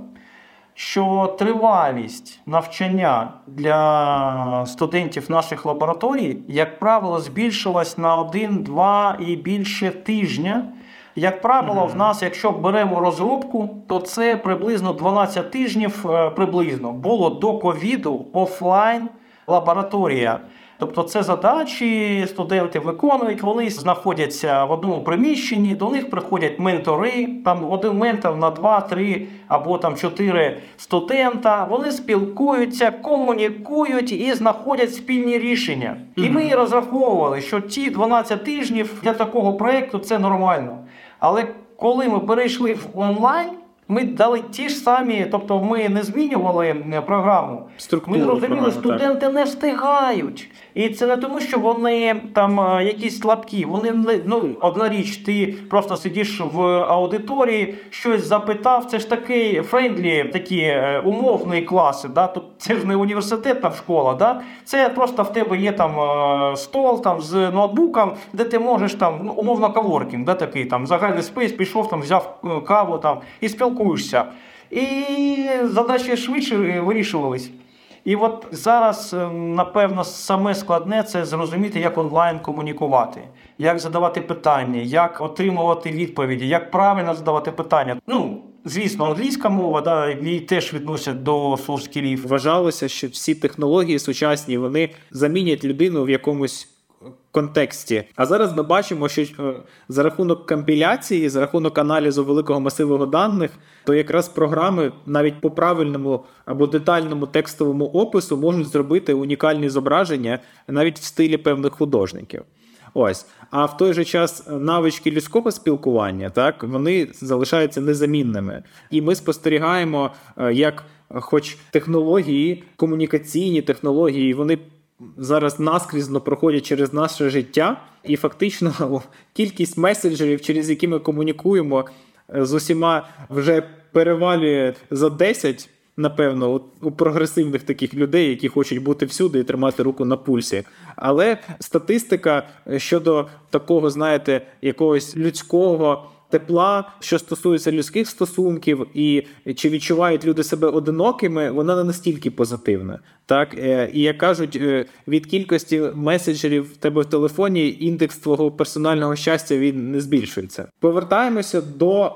[0.73, 10.63] Що тривалість навчання для студентів наших лабораторій, як правило, збільшилась на один-два і більше тижня.
[11.17, 17.29] Як правило, в нас, якщо беремо розробку, то це приблизно 12 тижнів е, приблизно було
[17.29, 19.09] до ковіду офлайн
[19.47, 20.39] лабораторія.
[20.77, 27.71] Тобто це задачі студенти виконують, вони знаходяться в одному приміщенні, до них приходять ментори, там
[27.71, 31.63] один ментор на два, три або там чотири студента.
[31.69, 35.97] Вони спілкуються, комунікують і знаходять спільні рішення.
[36.15, 40.77] І ми розраховували, що ті 12 тижнів для такого проєкту це нормально.
[41.27, 43.49] Але коли ми перейшли в онлайн,
[43.87, 47.61] ми дали ті ж самі, тобто ми не змінювали е, програму.
[47.77, 48.99] Структуру Ми зрозуміли, програми, так.
[48.99, 50.49] студенти не встигають.
[50.73, 53.65] І це не тому, що вони там е, якісь слабкі.
[53.65, 58.85] Вони не ну одна річ, ти просто сидиш в аудиторії, щось запитав.
[58.85, 62.07] Це ж такий friendly, такі е, умовні класи.
[62.07, 62.27] Да?
[62.27, 64.13] Тут це ж не університетна школа.
[64.13, 64.41] Да?
[64.63, 65.95] Це просто в тебе є там
[66.57, 71.23] стол там з ноутбуком, де ти можеш там ну, умовно коворкінг, да, такий там загальний
[71.23, 74.25] space, пішов там, взяв каву там і спілкуєшся.
[74.71, 75.05] І
[75.63, 77.49] задачі швидше вирішувались.
[78.05, 83.21] І от зараз, е, напевно, саме складне це зрозуміти, як онлайн комунікувати,
[83.57, 87.95] як задавати питання, як отримувати відповіді, як правильно задавати питання.
[88.07, 92.27] Ну, звісно, англійська мова, да, її теж відносять до skillів.
[92.27, 96.74] Вважалося, що всі технології сучасні вони замінять людину в якомусь
[97.31, 98.03] контексті.
[98.15, 99.53] А зараз ми бачимо, що е,
[99.89, 103.51] за рахунок компіляції, за рахунок аналізу великого масиву даних,
[103.83, 110.99] то якраз програми навіть по правильному або детальному текстовому опису можуть зробити унікальні зображення навіть
[110.99, 112.43] в стилі певних художників.
[112.97, 119.15] Ось, а в той же час навички людського спілкування, так вони залишаються незамінними, і ми
[119.15, 124.57] спостерігаємо, е, як, хоч технології, комунікаційні технології, вони
[125.17, 129.01] зараз наскрізно проходять через наше життя, і фактично
[129.33, 131.85] кількість меседжерів, через які ми комунікуємо
[132.35, 138.83] е, з усіма, вже перевалює за 10, Напевно, у, у прогресивних таких людей, які хочуть
[138.83, 140.63] бути всюди і тримати руку на пульсі.
[140.95, 149.23] Але статистика щодо такого, знаєте, якогось людського тепла, що стосується людських стосунків, і
[149.55, 152.99] чи відчувають люди себе одинокими, вона не настільки позитивна.
[153.25, 158.51] Так Е, і як кажуть, е, від кількості меседжерів в тебе в телефоні індекс твого
[158.51, 160.67] персонального щастя він не збільшується.
[160.79, 162.15] Повертаємося до.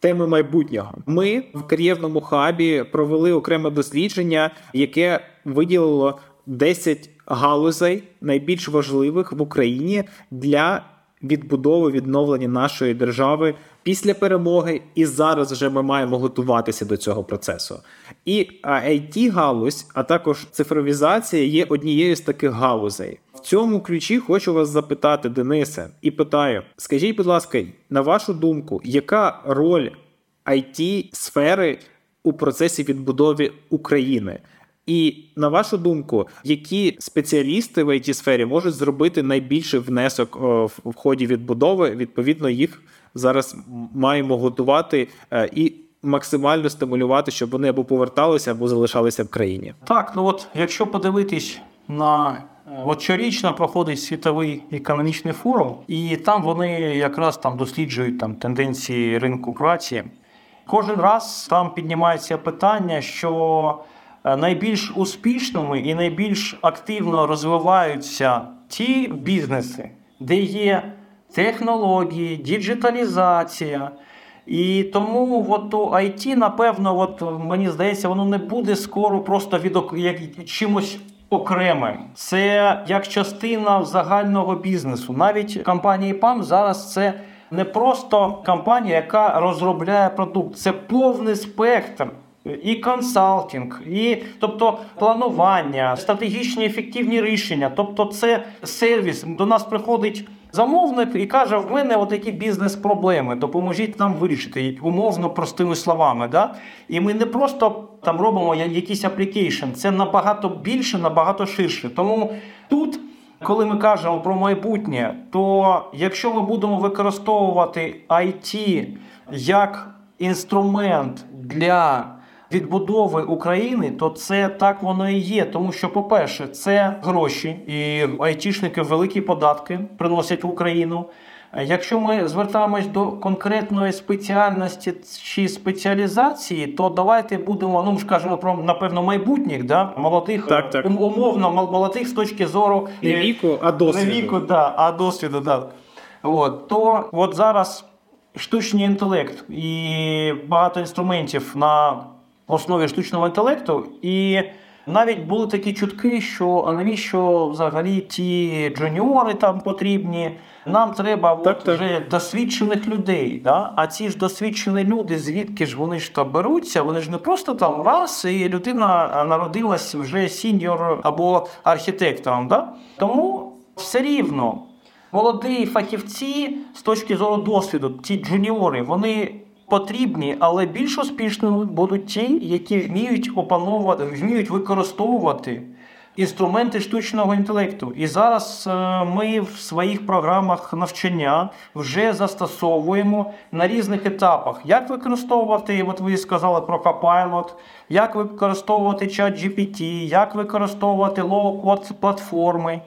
[0.00, 9.32] Теми майбутнього ми в кар'єрному хабі провели окреме дослідження, яке виділило 10 галузей найбільш важливих
[9.32, 10.82] в Україні для
[11.22, 17.80] відбудови відновлення нашої держави після перемоги, і зараз вже ми маємо готуватися до цього процесу.
[18.24, 23.20] І it галузь, а також цифровізація є однією з таких галузей.
[23.34, 28.80] В цьому ключі хочу вас запитати, Денисе, і питаю: скажіть, будь ласка, на вашу думку,
[28.84, 29.90] яка роль
[30.46, 31.78] it сфери
[32.24, 34.40] у процесі відбудови України?
[34.88, 40.36] І на вашу думку, які спеціалісти в it сфері можуть зробити найбільший внесок
[40.84, 41.90] в ході відбудови?
[41.90, 42.82] Відповідно, їх
[43.14, 43.56] зараз
[43.94, 45.72] маємо готувати е, і
[46.02, 49.74] максимально стимулювати, щоб вони або поверталися, або залишалися в країні.
[49.84, 52.30] Так, ну от якщо подивитись на
[52.66, 59.18] е, От щорічно проходить світовий економічний форум, і там вони якраз там досліджують там тенденції
[59.18, 60.04] ринку праці.
[60.66, 63.97] Кожен раз там піднімається питання, що е,
[64.36, 70.92] найбільш успішними і найбільш активно розвиваються ті бізнеси, де є
[71.34, 73.90] технології, діджиталізація.
[74.46, 80.44] І тому от IT, напевно, от мені здається, воно не буде скоро просто від як
[80.46, 80.98] чимось
[81.30, 81.96] окремим.
[82.14, 85.12] Це як частина загального бізнесу.
[85.12, 87.14] Навіть компанія PAM зараз це
[87.50, 92.06] не просто компанія, яка розробляє продукт, це повний спектр.
[92.62, 97.70] І консалтинг, і тобто планування, стратегічні ефективні рішення.
[97.76, 99.22] Тобто, це сервіс.
[99.22, 103.36] До нас приходить замовник і каже: в мене отакі бізнес-проблеми.
[103.36, 106.28] Допоможіть нам вирішити умовно простими словами.
[106.28, 106.54] Да?
[106.88, 111.90] І ми не просто там робимо якийсь application, це набагато більше, набагато ширше.
[111.90, 112.32] Тому
[112.68, 113.00] тут.
[113.42, 118.86] Коли ми кажемо про майбутнє, то якщо ми будемо використовувати IT
[119.32, 122.04] як інструмент для
[122.52, 125.44] відбудови України, то це так воно і є.
[125.44, 131.04] Тому що, по-перше, це гроші, і айтішники великі податки приносять в Україну.
[131.64, 138.54] Якщо ми звертаємось до конкретної спеціальності чи спеціалізації, то давайте будемо, ну ж кажемо про
[138.54, 140.86] напевно майбутніх, да молодих так, так.
[140.86, 144.06] умовно молодих з точки зору не віку, а досвіду.
[144.06, 145.66] Не віку, да, а досвіду, да.
[146.22, 147.84] От, то от зараз
[148.36, 152.04] штучний інтелект і багато інструментів на
[152.48, 153.86] основі штучного інтелекту.
[154.02, 154.42] І
[154.86, 160.30] навіть були такі чутки, що а навіщо взагалі ті джуніори там потрібні.
[160.66, 161.74] Нам треба так, от, так.
[161.74, 163.40] вже досвідчених людей.
[163.44, 163.72] Да?
[163.76, 166.82] А ці ж досвідчені люди, звідки ж вони ж там беруться?
[166.82, 172.48] Вони ж не просто там раз, і людина народилась вже сіньор або архітектором.
[172.48, 172.68] Да?
[172.98, 174.62] Тому все рівно
[175.12, 179.34] молоді фахівці з точки зору досвіду, ті джуніори, вони
[179.68, 185.62] потрібні, але більш успішними будуть ті, які вміють опановувати, вміють використовувати
[186.18, 187.92] інструменти штучного інтелекту.
[187.96, 195.82] І зараз е, ми в своїх програмах навчання вже застосовуємо на різних етапах, як використовувати,
[195.82, 197.48] от ви сказали про Copilot,
[197.88, 202.80] як використовувати чат GPT, як використовувати low-code платформи.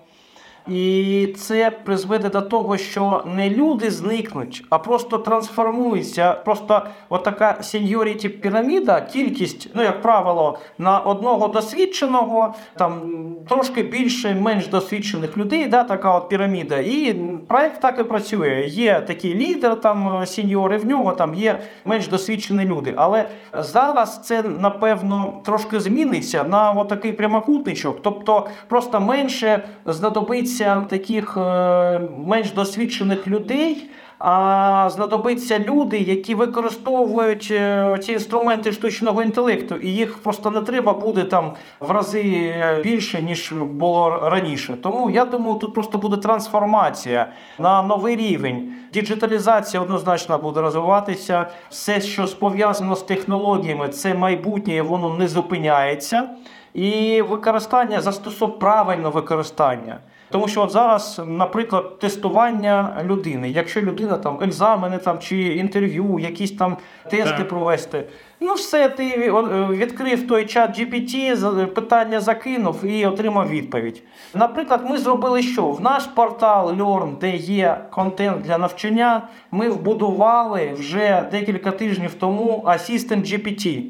[0.72, 6.34] І це призведе до того, що не люди зникнуть, а просто трансформуються.
[6.34, 13.02] Просто отака сеньоріті піраміда, кількість, ну як правило, на одного досвідченого, там
[13.50, 16.78] трошки більше, менш досвідчених людей, да, така от піраміда.
[16.78, 17.14] І
[17.48, 18.66] проект так і працює.
[18.68, 22.94] Є такий лідер, там сеньори, в нього там є менш досвідчені люди.
[22.96, 28.02] Але зараз це напевно трошки зміниться на отакий прямокутничок.
[28.02, 33.90] Тобто просто менше знадобиться таких е, менш досвідчених людей.
[34.24, 40.94] А знадобиться люди, які використовують е, ці інструменти штучного інтелекту, і їх просто не треба
[40.94, 44.74] буде там в рази е, більше ніж було раніше.
[44.84, 47.28] Тому я думаю, тут просто буде трансформація
[47.60, 48.74] на новий рівень.
[48.94, 51.48] Діджиталізація однозначно буде розвиватися.
[51.70, 56.30] Все, що пов'язано з технологіями, це майбутнє, воно не зупиняється.
[56.74, 60.00] І використання застосов правильне використання.
[60.32, 63.50] Тому що от зараз, наприклад, тестування людини.
[63.50, 66.78] Якщо людина там екзамени там чи інтерв'ю, якісь там
[67.10, 67.48] тести Так.
[67.50, 68.04] провести.
[68.40, 69.32] Ну, все, ти е,
[69.70, 74.04] відкрив той чат GPT, питання закинув і отримав відповідь.
[74.34, 75.72] Наприклад, ми зробили що?
[75.72, 79.22] В наш портал Learn, де є контент для навчання,
[79.52, 83.84] ми вбудували вже декілька тижнів тому Assistant GPT.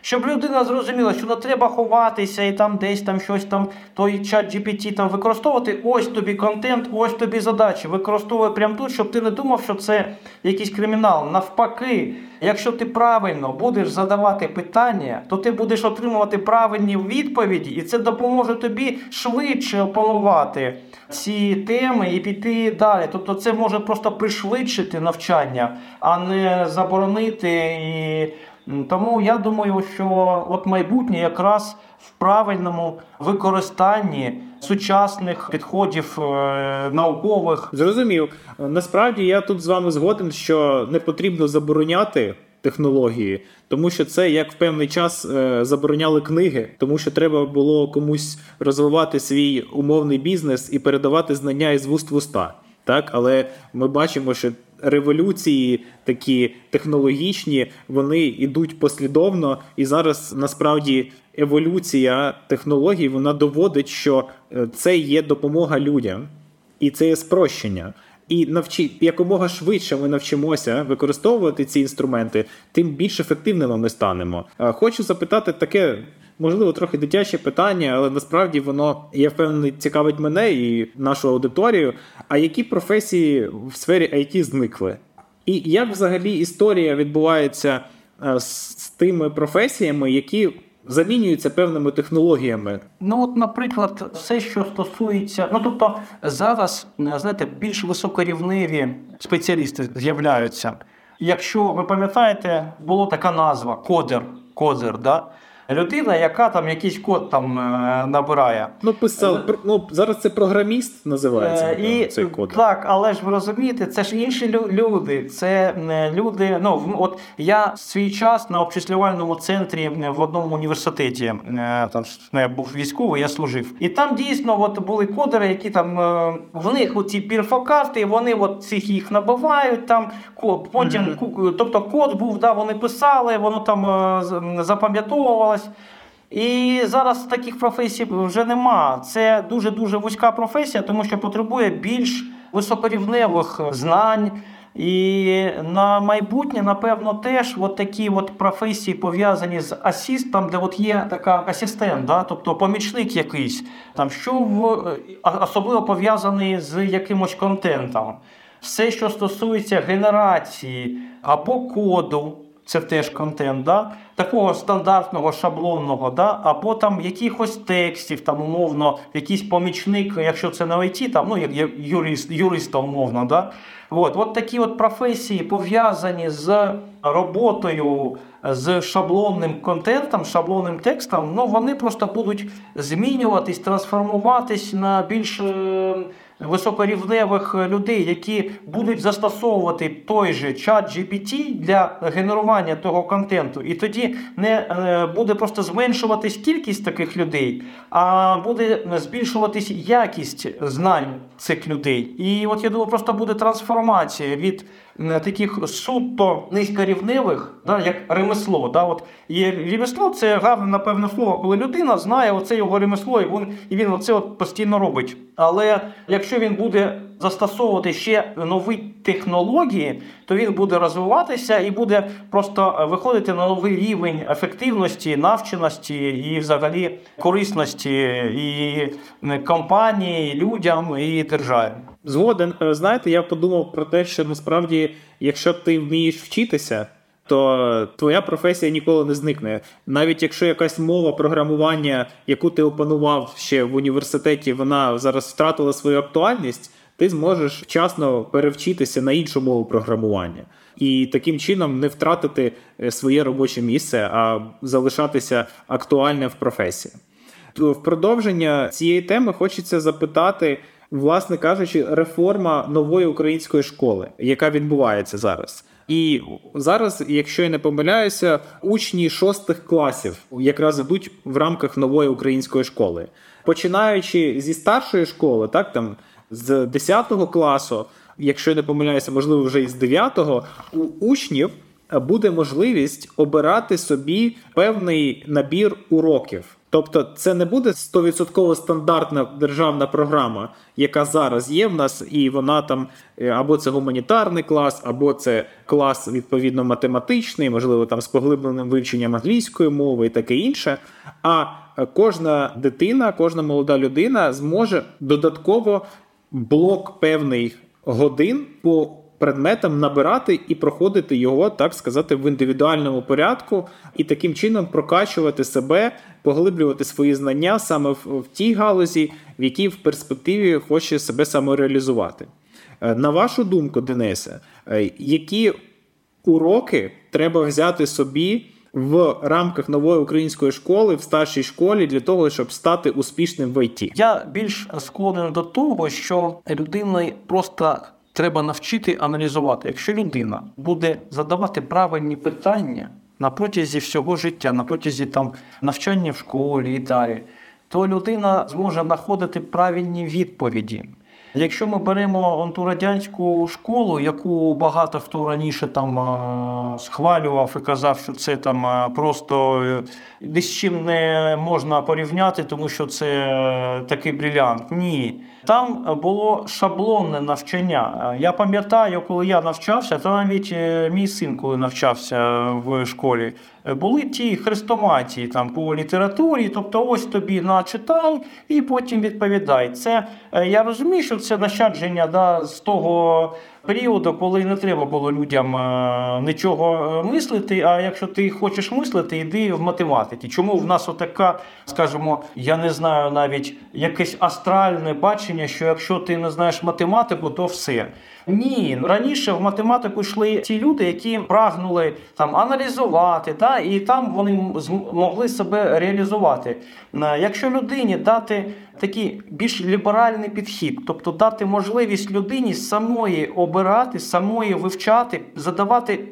[0.00, 4.54] Щоб людина зрозуміла, що не треба ховатися і там десь там щось там, той чат
[4.54, 5.78] GPT там використовувати.
[5.84, 7.88] Ось тобі контент, ось тобі задачі.
[7.88, 11.30] Використовуй прямо тут, щоб ти не думав, що це якийсь кримінал.
[11.32, 17.98] Навпаки, якщо ти правильно будеш задавати питання, то ти будеш отримувати правильні відповіді, і це
[17.98, 20.74] допоможе тобі швидше опанувати
[21.10, 23.08] ці теми і піти далі.
[23.12, 28.47] Тобто, це може просто пришвидшити навчання, а не заборонити і.
[28.88, 37.68] Тому я думаю, що от майбутнє якраз в правильному використанні сучасних підходів е, наукових.
[37.72, 38.32] Зрозумів.
[38.58, 44.52] Насправді я тут з вами згоден, що не потрібно забороняти технології, тому що це як
[44.52, 50.72] в певний час е, забороняли книги, тому що треба було комусь розвивати свій умовний бізнес
[50.72, 52.54] і передавати знання із вуст в уста.
[52.84, 54.52] Так, але ми бачимо, що
[54.82, 64.68] революції такі технологічні, вони йдуть послідовно, і зараз насправді еволюція технологій вона доводить, що е,
[64.74, 66.28] це є допомога людям,
[66.80, 67.94] і це є спрощення.
[68.28, 74.44] І навчи якомога швидше ми навчимося використовувати ці інструменти, тим більш ефективними ми станемо.
[74.58, 75.98] Е, Хочу запитати таке,
[76.38, 81.94] можливо, трохи дитяче питання, але насправді воно я впевнений цікавить мене і нашу аудиторію.
[82.28, 84.96] А які професії в сфері IT зникли?
[85.46, 87.80] І як взагалі історія відбувається
[88.24, 90.50] е, з тими професіями, які
[90.86, 92.80] замінюються певними технологіями?
[93.00, 100.72] Ну, от, наприклад, все, що стосується, ну тобто зараз, знаєте, більш високорівневі спеціалісти з'являються.
[101.20, 104.22] Якщо ви пам'ятаєте, була така назва кодер.
[104.54, 105.26] Кодер, да?
[105.70, 108.68] Людина, яка там якийсь код там е, набирає.
[108.82, 112.48] Ну, писав, пр- ну зараз це програміст називається Е, і цей код.
[112.56, 115.24] так, але ж ви розумієте, це ж інші лю- люди.
[115.24, 116.58] Це е, люди.
[116.62, 121.24] Ну от я свій час на обчислювальному центрі е, в одному університеті.
[121.24, 123.72] е, Там ну, я був військовий, я служив.
[123.80, 128.62] І там дійсно от були кодери, які там е, в них оці пірфокарти, вони от
[128.64, 130.10] цих їх набивають там.
[130.34, 133.86] ко- Потім ку- тобто код був, да, вони писали, воно там
[134.58, 134.64] е,
[135.58, 135.68] з-
[136.30, 138.98] І зараз таких професій вже нема.
[138.98, 144.30] Це дуже дуже вузька професія, тому що потребує більш високорівневих знань.
[144.74, 150.80] І на майбутнє, напевно, теж от такі от професії пов'язані з assist, там, де от
[150.80, 152.22] є така асистент, да?
[152.22, 154.78] тобто помічник якийсь, там, що в,
[155.42, 158.14] особливо пов'язаний з якимось контентом.
[158.60, 162.36] Все, що стосується генерації або коду,
[162.66, 163.92] це теж контент, да?
[164.18, 166.40] Такого стандартного шаблонного, да?
[166.42, 171.70] або там якихось текстів, там умовно, якийсь помічник, якщо це не IT, там, ну, як
[171.78, 173.24] юрист, юриста умовно.
[173.24, 173.52] Да?
[173.90, 176.68] От, от такі от професії пов'язані з
[177.02, 185.94] роботою з шаблонним контентом, шаблонним текстом, ну вони просто будуть змінюватись, трансформуватись на більш е,
[186.40, 193.60] високорівневих людей, які будуть застосовувати той же чат GPT для генерування того контенту.
[193.60, 201.14] І тоді не е, буде просто зменшуватись кількість таких людей, а буде збільшуватись якість знань
[201.36, 202.00] цих людей.
[202.00, 204.64] І от я думаю, просто буде трансформація від
[204.98, 208.68] таких суто низькорівневих, да, як ремесло.
[208.68, 213.24] Да, от є ремесло це гарне, напевне, слово, коли людина знає оце його ремесло, і
[213.24, 215.16] він, і він оце от постійно робить.
[215.36, 222.88] Але якщо він буде застосовувати ще нові технології, то він буде розвиватися і буде просто
[222.90, 227.92] виходити на новий рівень ефективності, навченості і взагалі корисності
[228.34, 231.72] і компанії, і людям і державі.
[232.08, 234.90] Згоден, Е, знаєте, я подумав про те, що насправді,
[235.20, 236.86] якщо ти вмієш вчитися,
[237.26, 239.60] то твоя професія ніколи не зникне.
[239.86, 245.98] Навіть якщо якась мова програмування, яку ти опанував ще в університеті, вона зараз втратила свою
[245.98, 250.42] актуальність, ти зможеш вчасно перевчитися на іншу мову програмування.
[250.76, 256.94] І таким чином не втратити е, своє робоче місце, а залишатися актуальним в професії.
[257.56, 260.58] В продовження цієї теми хочеться запитати,
[260.90, 265.64] власне кажучи, реформа нової української школи, яка відбувається зараз.
[265.88, 266.20] І
[266.54, 273.08] зараз, якщо я не помиляюся, учні шостих класів якраз йдуть в рамках нової української школи,
[273.44, 275.96] починаючи зі старшої школи, так там
[276.30, 277.86] з 10 класу,
[278.18, 280.18] якщо я не помиляюся, можливо, вже із 9,
[280.72, 281.50] у учнів
[281.92, 286.57] буде можливість обирати собі певний набір уроків.
[286.70, 292.62] Тобто, це не буде 100% стандартна державна програма, яка зараз є в нас, і вона
[292.62, 292.88] там
[293.18, 299.14] е, або це гуманітарний клас, або це клас відповідно математичний, можливо, там з поглибленим вивченням
[299.14, 300.78] англійської мови і таке інше.
[301.22, 301.44] А
[301.78, 305.86] е, кожна дитина, кожна молода людина зможе додатково
[306.30, 307.54] блок певний
[307.84, 314.66] годин по предметам набирати і проходити його, так сказати, в індивідуальному порядку, і таким чином
[314.66, 315.92] прокачувати себе,
[316.22, 322.26] поглиблювати свої знання саме в, тій галузі, в якій в перспективі хоче себе самореалізувати.
[322.80, 325.52] Е, На вашу думку, Денисе, е, які
[326.24, 328.46] уроки треба взяти собі?
[328.72, 333.92] В рамках нової української школи в старшій школі для того, щоб стати успішним в ІТ.
[333.94, 337.78] Я більш склонен до того, що людині просто
[338.18, 339.68] треба навчити аналізувати.
[339.68, 342.88] Якщо людина буде задавати правильні питання
[343.18, 347.22] на протязі всього життя, на протязі там навчання в школі і далі,
[347.68, 350.84] то людина зможе знаходити правильні відповіді.
[351.34, 357.98] Якщо ми беремо ту радянську школу, яку багато хто раніше там е, схвалював і казав,
[357.98, 359.82] що це там е, просто е,
[360.20, 364.70] ні з чим не можна порівняти, тому що це такий брилянт.
[364.70, 365.20] Ні.
[365.48, 368.12] Там було шаблонне навчання.
[368.14, 373.32] Е, Я пам'ятаю, коли я навчався, то навіть е, мій син, коли навчався в школі,
[373.66, 379.70] е, були ті хрестоматії там по літературі, тобто ось тобі начитай і потім відповідай.
[379.70, 385.12] Це е, я розумію, що це нащадження да, з того періоду, коли не треба було
[385.12, 387.60] людям е, нічого е, мислити.
[387.60, 390.28] А якщо ти хочеш мислити, йди в математиці.
[390.28, 396.16] Чому в нас отака, скажімо, я не знаю навіть якесь астральне бачення, що якщо ти
[396.16, 397.86] не знаєш математику, то все.
[398.28, 404.32] Ні, раніше в математику йшли ті люди, які прагнули там аналізувати, та, і там вони
[404.54, 406.56] зм- могли себе реалізувати.
[406.94, 408.44] Е, Якщо людині дати
[408.78, 416.04] такий більш ліберальний підхід, тобто дати можливість людині самої обирати, самої вивчати, задавати,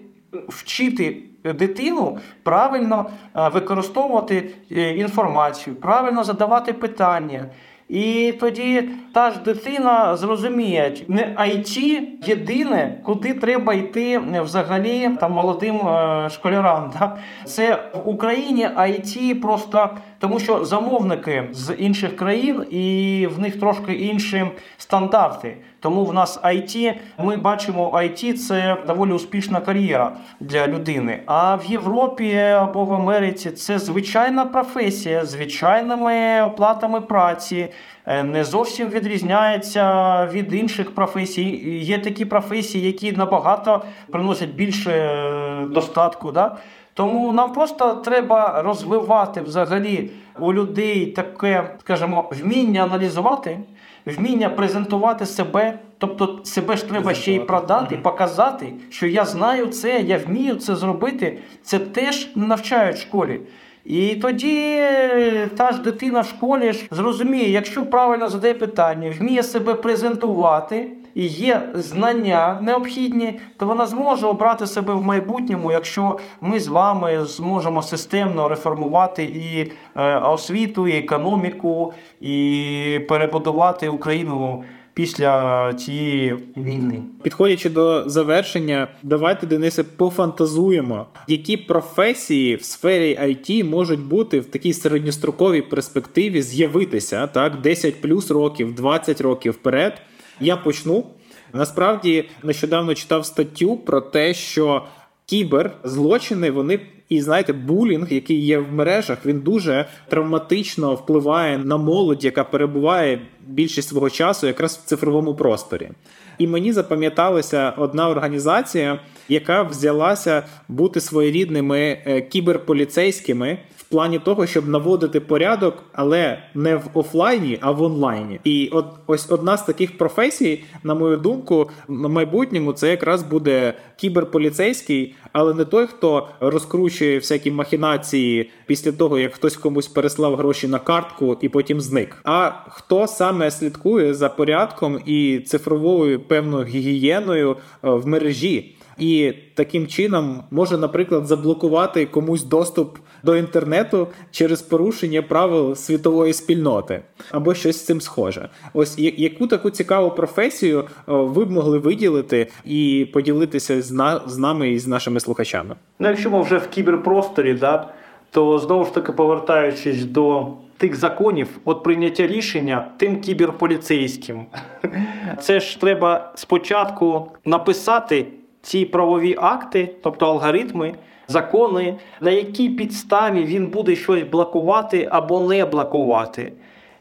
[0.49, 3.07] вчити дитину правильно
[3.37, 7.45] е, використовувати е, інформацію, правильно задавати питання.
[7.89, 15.77] І тоді та ж дитина зрозуміє, не IT єдине, куди треба йти взагалі там молодим
[15.89, 16.93] е, школярам.
[16.99, 17.17] Да?
[17.45, 19.91] Це в Україні IT просто
[20.27, 24.47] тому, що замовники з інших країн і в них трошки інші
[24.79, 25.57] стандарти.
[25.81, 31.23] Тому в нас IT, ми бачимо, IT це доволі успішна кар'єра для людини.
[31.27, 37.69] А в Європі або в Америці це звичайна професія звичайними оплатами праці.
[38.07, 39.85] е, Не зовсім відрізняється
[40.33, 41.79] від інших професій.
[41.85, 46.33] Є такі професії, які набагато приносять більше е, достатку.
[46.33, 46.57] Да?
[46.97, 53.59] Тому нам просто треба розвивати взагалі у людей таке, скажімо, вміння аналізувати,
[54.07, 55.79] вміння презентувати себе.
[55.99, 60.77] Тобто себе ж треба ще й продати, показати, що я знаю це, я вмію це
[60.77, 61.39] зробити.
[61.63, 63.41] Це теж не навчають в школі.
[63.87, 69.43] І тоді е, та ж дитина в школі ж зрозуміє, якщо правильно задає питання, вміє
[69.43, 76.61] себе презентувати і є знання необхідні, то вона зможе обрати себе в майбутньому, якщо ми
[76.61, 84.65] з вами зможемо системно реформувати і е, освіту, і економіку, і перебудувати Україну
[84.97, 87.03] після цієї війни.
[87.23, 94.73] Підходячи до завершення, давайте, Денисе, пофантазуємо, які професії в сфері IT можуть бути в такій
[94.73, 100.03] середньостроковій перспективі з'явитися так 10 плюс років, 20 років вперед.
[100.41, 101.05] Я почну.
[101.53, 104.83] Насправді нещодавно читав статтю про те, що
[105.27, 112.25] кіберзлочини вони і знаєте, булінг, який є в мережах, він дуже травматично впливає на молодь,
[112.25, 115.91] яка перебуває більшість свого часу якраз в цифровому просторі.
[116.39, 123.59] І мені запам'яталася одна організація, яка взялася бути своєрідними е, кіберполіцейськими
[123.89, 128.41] плані того, щоб наводити порядок, але не в офлайні, а в онлайні.
[128.45, 133.75] І от ось одна з таких професій, на мою думку, на майбутньому це якраз буде
[133.97, 140.69] кіберполіцейський, але не той, хто розкручує всякі махінації після того, як хтось комусь переслав гроші
[140.69, 142.17] на картку і потім зник.
[142.25, 148.73] А хто саме слідкує за порядком і цифровою певною гігієною е, в мережі.
[148.99, 157.01] І таким чином може, наприклад, заблокувати комусь доступ до інтернету через порушення правил світової спільноти
[157.31, 158.49] або щось з цим схоже.
[158.75, 164.39] Ось яку таку цікаву професію е, ви б могли виділити і поділитися з, на, з
[164.39, 165.77] нами і з нашими слухачами?
[165.99, 167.89] Ну, якщо ми вже в кіберпросторі, да,
[168.31, 170.47] то знову ж таки повертаючись до
[170.77, 174.47] тих законів, от прийняття рішення тим кіберполіцейським.
[175.41, 178.27] Це ж треба спочатку написати
[178.63, 180.95] ці правові акти, тобто алгоритми,
[181.29, 186.53] закони, на якій підставі він буде щось блокувати або не блокувати.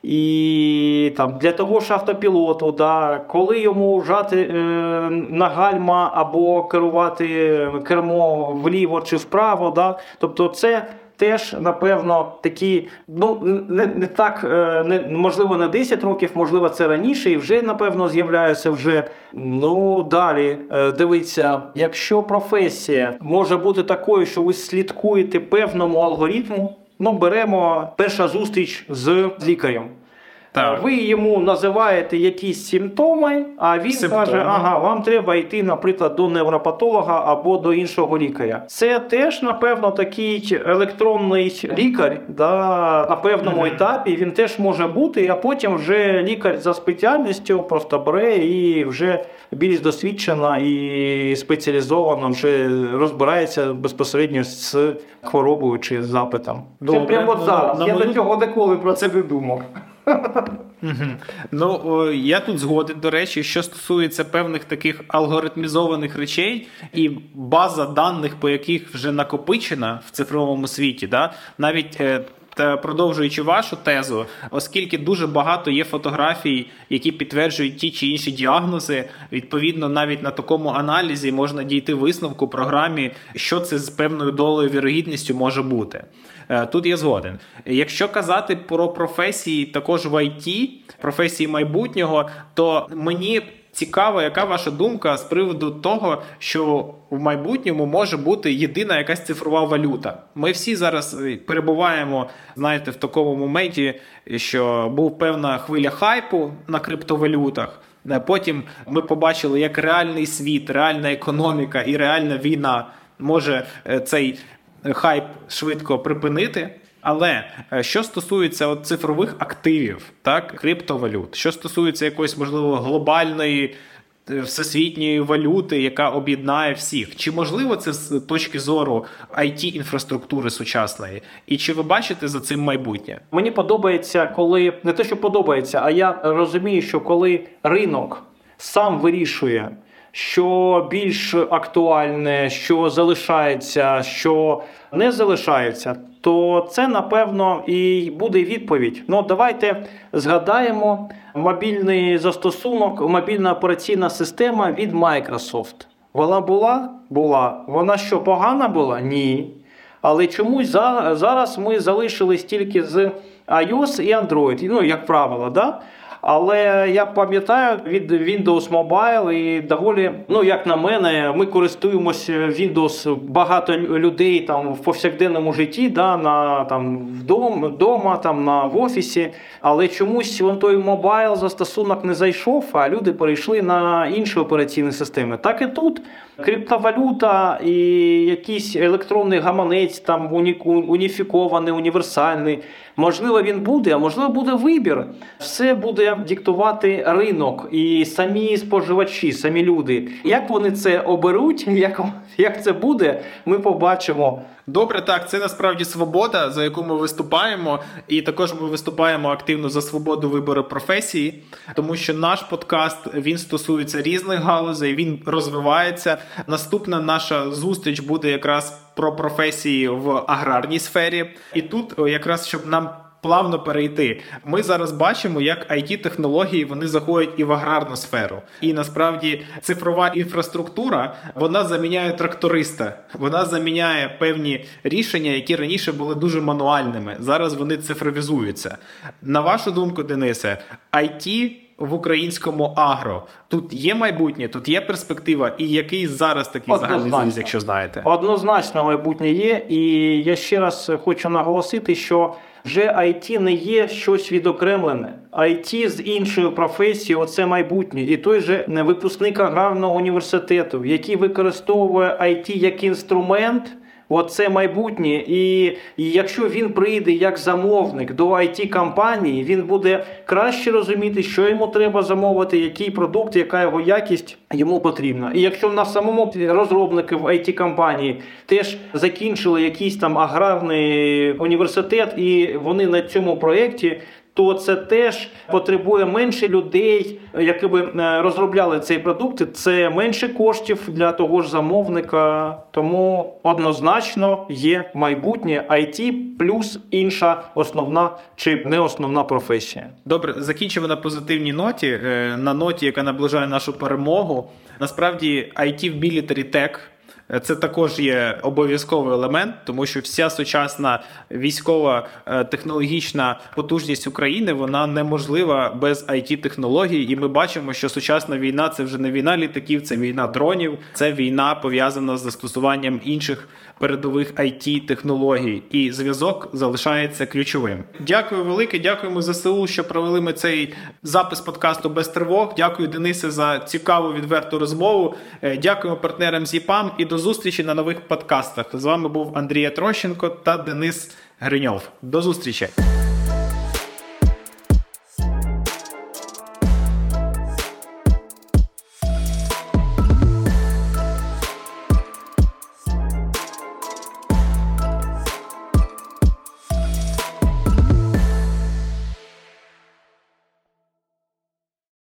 [0.03, 4.55] І там для того ж автопілоту, да, коли йому вжати е,
[5.29, 10.87] на гальма або керувати кермо вліво чи вправо, да, тобто це.
[11.17, 13.39] Теж, напевно, такі, ну
[13.69, 18.09] не, не так, е, не, можливо, не 10 років, можливо, це раніше, і вже, напевно,
[18.09, 19.03] з'являються вже.
[19.33, 20.57] Ну, далі,
[20.97, 28.27] дивиться, дивіться, якщо професія може бути такою, що ви слідкуєте певному алгоритму, ну, беремо перша
[28.27, 29.89] зустріч з лікарем.
[30.55, 30.83] Так.
[30.83, 34.25] Ви йому називаєте якісь симптоми, а він Симптоми.
[34.25, 38.63] каже, ага, вам треба йти, наприклад, до невропатолога або до іншого лікаря.
[38.67, 42.51] Це теж, напевно, такий електронний лікар да,
[43.09, 48.35] на певному етапі він теж може бути, а потім вже лікар за спеціальністю просто бере
[48.37, 54.77] і вже більш досвідчена і спеціалізовано вже розбирається безпосередньо з
[55.23, 56.63] хворобою чи з запитом.
[56.81, 57.01] Добре.
[57.01, 57.79] Це прямо Ну, зараз.
[57.79, 59.61] на Я мою- до цього ніколи про це не думав.
[61.51, 68.35] Ну я тут згоден, до речі, що стосується певних таких алгоритмізованих речей, і база даних,
[68.35, 72.01] по яких вже накопичена в цифровому світі, да, навіть.
[72.59, 79.09] Е, продовжуючи вашу тезу, оскільки дуже багато є фотографій, які підтверджують ті чи інші діагнози,
[79.31, 85.35] відповідно, навіть на такому аналізі можна дійти висновку програмі, що це з певною долею вірогідністю
[85.35, 86.03] може бути.
[86.49, 87.39] Е, Тут я згоден.
[87.65, 90.69] Якщо казати про професії також в IT,
[91.01, 93.41] професії майбутнього, то мені
[93.75, 99.63] цікаво, яка ваша думка з приводу того, що в майбутньому може бути єдина якась цифрова
[99.63, 100.17] валюта.
[100.35, 104.01] Ми всі зараз е, перебуваємо, знаєте, в такому моменті,
[104.35, 107.81] що був певна хвиля хайпу на криптовалютах.
[108.11, 112.87] Е, Потім ми побачили, як реальний світ, реальна економіка і реальна війна
[113.19, 114.39] може е, цей
[114.93, 116.75] хайп швидко припинити.
[117.05, 117.43] Але
[117.73, 123.75] е, що стосується от цифрових активів, так криптовалют, що стосується якоїсь можливо глобальної
[124.29, 129.05] е, всесвітньої валюти, яка об'єднає всіх, чи можливо це з точки зору
[129.37, 133.19] it інфраструктури сучасної, і чи ви бачите за цим майбутнє?
[133.31, 138.23] Мені подобається, коли не те, що подобається, а я розумію, що коли ринок
[138.57, 139.69] сам вирішує,
[140.11, 145.95] що більш актуальне, що залишається, що не залишається,
[146.25, 149.03] то це напевно і буде відповідь.
[149.07, 155.85] Ну давайте згадаємо мобільний застосунок, мобільна операційна система від Microsoft.
[156.13, 156.89] Вона була?
[157.09, 157.61] Була.
[157.67, 159.01] Вона що погана була?
[159.01, 159.53] Ні.
[160.01, 163.11] Але чомусь за, зараз ми залишились тільки з
[163.47, 165.81] iOS і Android, ну, як правило, да?
[166.27, 173.15] Але я пам'ятаю від Windows Mobile і доволі, ну як на мене, ми користуємося Windows
[173.15, 179.31] багато людей там в повсякденному житті, да, на там вдома, вдома, там на в офісі.
[179.61, 185.37] Але чомусь вон той мобайл застосунок не зайшов, а люди перейшли на інші операційні системи.
[185.37, 186.01] Так і тут
[186.41, 187.73] криптовалюта і
[188.25, 190.33] якийсь електронний гаманець, там
[190.87, 192.59] уніфікований, універсальний.
[192.97, 195.05] Можливо, він буде, а можливо, буде вибір.
[195.39, 200.09] Все буде диктувати ринок і самі споживачі, самі люди.
[200.23, 202.01] Як вони це оберуть, як,
[202.37, 204.41] як це буде, ми побачимо.
[204.67, 209.81] Добре, так, це насправді свобода, за яку ми виступаємо, і також ми виступаємо активно за
[209.81, 211.43] свободу вибору професії,
[211.75, 216.17] тому що наш подкаст він стосується різних галузей, він розвивається.
[216.47, 222.89] Наступна наша зустріч буде якраз про професії в аграрній сфері, і тут якраз щоб нам.
[223.21, 224.21] Плавно перейти.
[224.45, 228.41] Ми зараз бачимо, як it технології вони заходять і в аграрну сферу.
[228.61, 236.41] І насправді цифрова інфраструктура вона заміняє тракториста, вона заміняє певні рішення, які раніше були дуже
[236.41, 237.17] мануальними.
[237.19, 238.77] Зараз вони цифровізуються.
[239.21, 240.57] На вашу думку, Денисе,
[240.93, 247.11] IT в українському агро тут є майбутнє, тут є перспектива, і який зараз такий загальний
[247.11, 248.01] зріз, якщо знаєте.
[248.05, 249.79] Однозначно майбутнє є, і
[250.23, 255.13] я ще раз хочу наголосити, що вже IT не є щось відокремлене.
[255.31, 258.01] IT з іншою професією це майбутнє.
[258.01, 263.77] І той же не випускник аграрного університету, який використовує IT як інструмент.
[264.09, 271.23] Оце майбутнє, і, якщо він прийде як замовник до it компанії, він буде краще розуміти,
[271.23, 275.31] що йому треба замовити, який продукт, яка його якість йому потрібна.
[275.35, 282.13] І якщо в нас самому розробники в it компанії теж закінчили якийсь там аграрний університет,
[282.17, 284.01] і вони на цьому проєкті.
[284.35, 289.55] То це теж потребує менше людей, які би е, розробляли цей продукт.
[289.55, 292.57] Це менше коштів для того ж замовника.
[292.71, 299.89] Тому однозначно є майбутнє IT плюс інша основна чи не основна професія.
[300.05, 304.49] Добре, закінчимо на позитивній ноті, е, на ноті, яка наближає нашу перемогу.
[304.79, 306.79] Насправді, IT в Military Tech
[307.41, 314.87] це також є обов'язковий елемент, тому що вся сучасна військова е, технологічна потужність України вона
[314.87, 317.03] неможлива без it технологій.
[317.03, 321.13] І ми бачимо, що сучасна війна це вже не війна літаків, це війна дронів, це
[321.13, 323.47] війна пов'язана з застосуванням інших
[323.79, 325.63] передових it технологій.
[325.71, 327.83] І зв'язок залишається ключовим.
[327.99, 328.79] Дякую велике.
[328.79, 330.73] Дякуємо ЗСУ, що провели ми цей
[331.03, 332.53] запис подкасту без тривог.
[332.57, 335.15] Дякую, Денисе, за цікаву відверту розмову.
[335.41, 338.65] Е, Дякуємо партнерам з ЄПАМ і до зустрічі на нових подкастах.
[338.73, 341.89] З вами був Андрій Трощенко та Денис Гриньов.
[342.01, 342.67] До зустрічі.